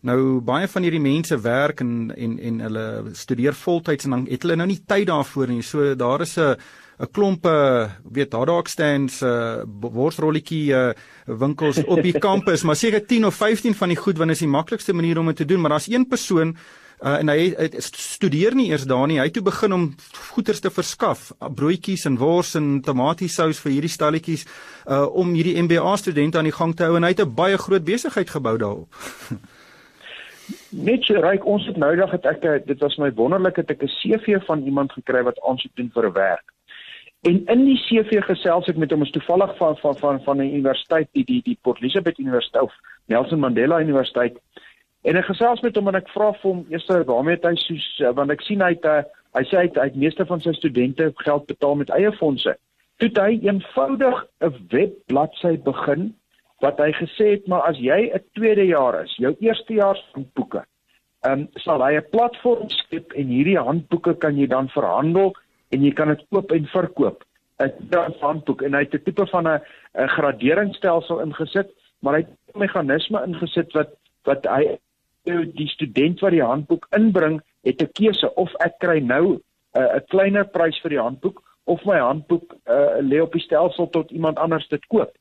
Nou 0.00 0.40
baie 0.40 0.68
van 0.68 0.82
hierdie 0.82 1.00
mense 1.00 1.40
werk 1.40 1.80
en 1.80 2.12
en 2.16 2.38
en 2.38 2.60
hulle 2.60 2.86
studeer 3.12 3.54
voltyds 3.54 4.04
en 4.04 4.10
dan 4.10 4.26
het 4.28 4.42
hulle 4.42 4.56
nou 4.56 4.68
nie 4.68 4.82
tyd 4.86 5.06
daarvoor 5.06 5.48
nie. 5.48 5.62
So 5.62 5.94
daar 5.94 6.20
is 6.20 6.36
'n 6.36 6.56
'n 6.98 7.10
klompe 7.12 7.90
weet 8.12 8.30
daar 8.30 8.46
dalk 8.46 8.68
stands 8.68 9.20
uh, 9.22 9.62
worsrolletjie 9.80 10.72
uh, 10.72 10.90
winkels 11.24 11.84
op 11.84 12.02
die 12.02 12.18
kampus, 12.28 12.62
maar 12.62 12.76
seker 12.76 13.06
10 13.06 13.26
of 13.26 13.34
15 13.34 13.74
van 13.74 13.88
die 13.88 13.96
goed 13.96 14.16
wanneer 14.16 14.34
is 14.34 14.44
die 14.44 14.48
maklikste 14.48 14.92
manier 14.92 15.18
om 15.18 15.26
dit 15.26 15.36
te 15.36 15.44
doen, 15.44 15.60
maar 15.60 15.70
daar's 15.70 15.90
een 15.90 16.08
persoon 16.08 16.56
uh, 17.02 17.18
en 17.18 17.28
hy, 17.28 17.52
hy 17.58 17.68
studeer 17.80 18.54
nie 18.56 18.70
eers 18.70 18.86
daar 18.88 19.06
nie. 19.06 19.18
Hy 19.18 19.28
het 19.28 19.36
toe 19.36 19.44
begin 19.44 19.72
om 19.72 19.84
goederes 20.32 20.60
te 20.60 20.72
verskaf, 20.72 21.32
broodjies 21.38 22.06
en 22.08 22.16
wors 22.16 22.54
en 22.54 22.80
tomatiesous 22.80 23.60
vir 23.60 23.72
hierdie 23.76 23.92
stalletjies 23.92 24.46
uh, 24.86 25.04
om 25.04 25.34
hierdie 25.36 25.58
MBA 25.62 25.96
studente 26.00 26.38
aan 26.40 26.48
die 26.48 26.56
gang 26.56 26.72
te 26.76 26.88
hou 26.88 26.96
en 26.96 27.04
hy 27.04 27.12
het 27.12 27.20
'n 27.20 27.34
baie 27.34 27.58
groot 27.58 27.84
besigheid 27.84 28.30
gebou 28.30 28.56
daarop. 28.56 28.88
Net 30.70 31.04
so 31.04 31.20
ryk 31.20 31.46
ons 31.46 31.66
het 31.66 31.76
nou 31.76 31.94
dag 31.96 32.10
het 32.10 32.26
ek 32.26 32.44
dit 32.66 32.80
was 32.80 32.96
my 33.02 33.10
wonderlik 33.14 33.56
het 33.56 33.70
ek 33.70 33.82
'n 33.82 33.94
CV 33.98 34.38
van 34.46 34.62
iemand 34.62 34.92
gekry 34.92 35.22
wat 35.22 35.40
aansoek 35.42 35.74
doen 35.74 35.90
vir 35.94 36.06
'n 36.06 36.12
werk. 36.12 36.52
En 37.22 37.42
in 37.46 37.64
die 37.64 37.80
CV 37.86 38.22
gesels 38.22 38.68
ek 38.68 38.76
met 38.76 38.90
hom 38.90 39.02
is 39.02 39.10
toevallig 39.10 39.56
van 39.56 39.76
van 39.76 39.96
van 39.96 40.20
van 40.22 40.38
'n 40.38 40.54
universiteit 40.54 41.08
die 41.12 41.24
die 41.24 41.42
die 41.42 41.58
Port 41.62 41.80
Elizabeth 41.80 42.18
Universiteit 42.18 42.62
of 42.62 42.74
Nelson 43.06 43.40
Mandela 43.40 43.80
Universiteit. 43.80 44.38
En 45.02 45.16
ek 45.16 45.24
gesels 45.24 45.60
met 45.60 45.76
hom 45.76 45.88
en 45.88 45.94
ek 45.94 46.08
vra 46.08 46.32
vir 46.32 46.50
hom 46.50 46.66
eers 46.70 46.86
waarmee 46.86 47.38
hy 47.42 47.54
soos 47.54 48.00
eh, 48.00 48.12
want 48.14 48.30
ek 48.30 48.40
sien 48.40 48.60
hy 48.60 48.70
het 48.74 48.84
eh, 48.84 49.02
hy 49.34 49.42
sê 49.42 49.56
hy 49.56 49.66
het, 49.68 49.76
hy 49.76 49.84
het 49.84 49.96
meeste 49.96 50.26
van 50.26 50.40
sy 50.40 50.52
studente 50.52 51.12
geld 51.16 51.46
betaal 51.46 51.74
met 51.74 51.90
eie 51.90 52.12
fondse. 52.12 52.56
Toe 52.98 53.10
hy 53.14 53.38
eenvoudig 53.42 54.26
'n 54.40 54.54
webbladsy 54.70 55.56
begin 55.62 56.14
wat 56.64 56.78
hy 56.78 56.92
gesê 56.92 57.30
het 57.36 57.46
maar 57.48 57.68
as 57.68 57.78
jy 57.78 58.10
'n 58.14 58.24
tweede 58.34 58.66
jaar 58.66 59.02
is, 59.04 59.16
jou 59.16 59.34
eerste 59.40 59.74
jaar 59.74 59.98
handboeke, 60.12 60.64
ehm 61.26 61.40
um, 61.40 61.48
sal 61.54 61.82
hy 61.84 61.96
'n 61.96 62.10
platform 62.10 62.68
skep 62.68 63.12
en 63.12 63.26
hierdie 63.26 63.58
handboeke 63.58 64.14
kan 64.14 64.36
jy 64.36 64.46
dan 64.46 64.68
verhandel 64.68 65.34
en 65.70 65.82
jy 65.82 65.92
kan 65.92 66.08
dit 66.08 66.24
koop 66.30 66.52
en 66.52 66.66
verkoop. 66.66 67.24
'n 67.58 68.14
handboek 68.20 68.62
en 68.62 68.74
hy 68.74 68.80
het 68.80 68.94
'n 68.94 69.04
tipe 69.04 69.26
van 69.26 69.48
'n 69.48 69.60
'n 69.94 70.08
graderingsstelsel 70.08 71.20
ingesit, 71.20 71.70
maar 72.00 72.14
hy 72.14 72.20
het 72.20 72.32
'n 72.54 72.58
meganisme 72.58 73.24
ingesit 73.26 73.72
wat 73.72 73.90
wat 74.24 74.44
hy 74.46 74.78
die 75.54 75.68
student 75.68 76.20
wat 76.20 76.30
die 76.30 76.42
handboek 76.42 76.86
inbring, 76.96 77.40
het 77.62 77.82
'n 77.82 77.92
keuse 77.92 78.34
of 78.34 78.54
ek 78.58 78.78
kry 78.78 78.98
nou 78.98 79.24
'n 79.34 79.40
uh, 79.78 79.96
'n 79.96 80.04
kleiner 80.08 80.44
prys 80.44 80.78
vir 80.80 80.90
die 80.90 81.00
handboek 81.00 81.42
of 81.64 81.84
my 81.84 81.98
handboek 81.98 82.54
uh, 82.70 82.98
lê 83.00 83.20
op 83.22 83.32
die 83.32 83.42
stelsel 83.42 83.90
tot 83.90 84.10
iemand 84.10 84.38
anders 84.38 84.68
dit 84.68 84.86
koop. 84.86 85.12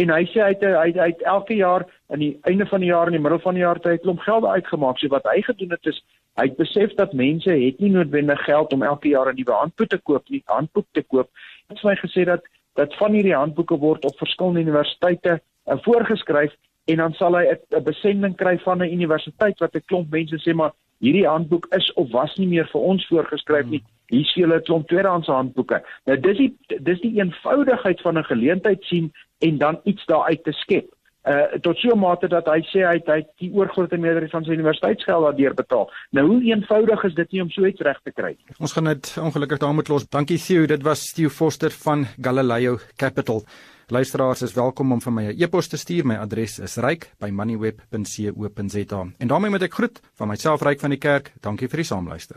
En 0.00 0.08
hy 0.08 0.22
sê 0.30 0.40
hy 0.40 0.52
het 0.54 0.62
hy 0.64 0.86
het, 0.88 0.96
hy 0.96 1.08
het 1.10 1.22
elke 1.28 1.54
jaar 1.54 1.84
aan 2.08 2.22
die 2.24 2.32
einde 2.48 2.66
van 2.66 2.80
die 2.80 2.88
jaar 2.88 3.10
en 3.10 3.16
die 3.16 3.20
middel 3.20 3.42
van 3.44 3.58
die 3.58 3.64
jaar 3.64 3.80
tyd 3.80 4.00
klomp 4.00 4.22
geld 4.24 4.44
uitgemaak. 4.44 4.98
So 4.98 5.12
wat 5.12 5.28
hy 5.28 5.42
gedoen 5.44 5.74
het 5.76 5.86
is 5.90 6.00
hy 6.40 6.46
het 6.48 6.56
besef 6.56 6.94
dat 6.96 7.12
mense 7.12 7.52
het 7.52 7.80
nie 7.80 7.90
noodwendig 7.92 8.40
geld 8.46 8.72
om 8.72 8.82
elke 8.82 9.08
jaar 9.08 9.28
'n 9.32 9.36
nuwe 9.36 9.52
handboek 9.52 9.88
te 9.88 9.98
koop 9.98 10.28
nie, 10.28 10.42
handboek 10.46 10.86
te 10.92 11.02
koop. 11.02 11.28
Hy 11.68 11.74
het 11.74 11.80
vir 11.80 11.90
my 11.90 11.96
gesê 12.00 12.24
dat 12.24 12.42
dat 12.74 12.94
van 12.96 13.12
hierdie 13.12 13.36
handboeke 13.36 13.76
word 13.76 14.04
op 14.04 14.16
verskillende 14.16 14.60
universiteite 14.60 15.40
uh, 15.66 15.76
voorgeskryf 15.84 16.54
en 16.84 16.96
dan 16.96 17.12
sal 17.12 17.36
hy 17.36 17.44
'n 17.52 17.84
besending 17.84 18.36
kry 18.36 18.58
van 18.58 18.82
'n 18.82 18.92
universiteit 18.92 19.58
wat 19.58 19.74
'n 19.76 19.84
klomp 19.86 20.10
mense 20.10 20.40
sê 20.40 20.54
maar 20.54 20.72
hierdie 21.00 21.28
handboek 21.28 21.66
is 21.76 21.92
of 21.92 22.10
was 22.10 22.36
nie 22.36 22.46
meer 22.46 22.68
vir 22.72 22.80
ons 22.80 23.06
voorgeskryf 23.06 23.66
nie. 23.66 23.82
Hier 24.12 24.28
sien 24.28 24.44
hulle 24.44 24.60
'n 24.60 24.66
klomp 24.68 24.88
tweedehandse 24.88 25.32
handboeke. 25.32 25.82
Nou 26.06 26.20
dis 26.20 26.36
die 26.36 26.56
dis 26.88 27.00
die 27.00 27.16
eenvoudigheid 27.20 28.00
van 28.00 28.18
'n 28.18 28.30
geleentheid 28.30 28.84
sien 28.84 29.12
en 29.40 29.58
dan 29.58 29.80
iets 29.84 30.04
daaruit 30.06 30.44
te 30.44 30.52
skep. 30.52 30.88
Uh 31.24 31.54
tot 31.62 31.78
so 31.78 31.88
'n 31.94 31.98
mate 31.98 32.28
dat 32.28 32.46
hy 32.46 32.60
sê 32.60 32.78
hy 32.82 32.92
het, 32.98 33.06
hy 33.06 33.16
het 33.22 33.30
die 33.38 33.52
oorgrootste 33.54 33.96
meerderheid 33.96 34.30
van 34.30 34.44
sy 34.44 34.50
universiteitsgeld 34.50 35.22
daardeur 35.22 35.54
betaal. 35.54 35.90
Nou 36.10 36.26
hoe 36.26 36.42
eenvoudig 36.42 37.04
is 37.04 37.14
dit 37.14 37.32
nie 37.32 37.42
om 37.42 37.50
so 37.50 37.66
iets 37.66 37.80
reg 37.80 38.00
te 38.02 38.12
kry 38.12 38.36
nie. 38.36 38.46
Ons 38.58 38.72
gaan 38.72 38.84
dit 38.84 39.16
ongelukkig 39.22 39.58
daar 39.58 39.74
moet 39.74 39.88
los. 39.88 40.08
Dankie 40.08 40.38
Theo, 40.38 40.66
dit 40.66 40.82
was 40.82 41.12
Theo 41.12 41.28
Foster 41.28 41.70
van 41.70 42.06
Galileo 42.20 42.78
Capital. 42.96 43.42
Luisteraars 43.86 44.42
is 44.42 44.54
welkom 44.54 44.92
om 44.92 45.00
vir 45.00 45.12
my 45.12 45.24
'n 45.24 45.42
e-pos 45.42 45.68
te 45.68 45.76
stuur. 45.76 46.06
My 46.06 46.16
adres 46.16 46.58
is 46.58 46.76
ryk@moneyweb.co.za. 46.76 49.06
En 49.18 49.28
daarmee 49.28 49.50
moet 49.50 49.62
ek 49.62 49.74
groet 49.74 50.00
van 50.14 50.28
myself 50.28 50.62
Ryk 50.62 50.80
van 50.80 50.90
die 50.90 50.98
Kerk. 50.98 51.32
Dankie 51.40 51.68
vir 51.68 51.76
die 51.76 51.86
saamluister. 51.86 52.36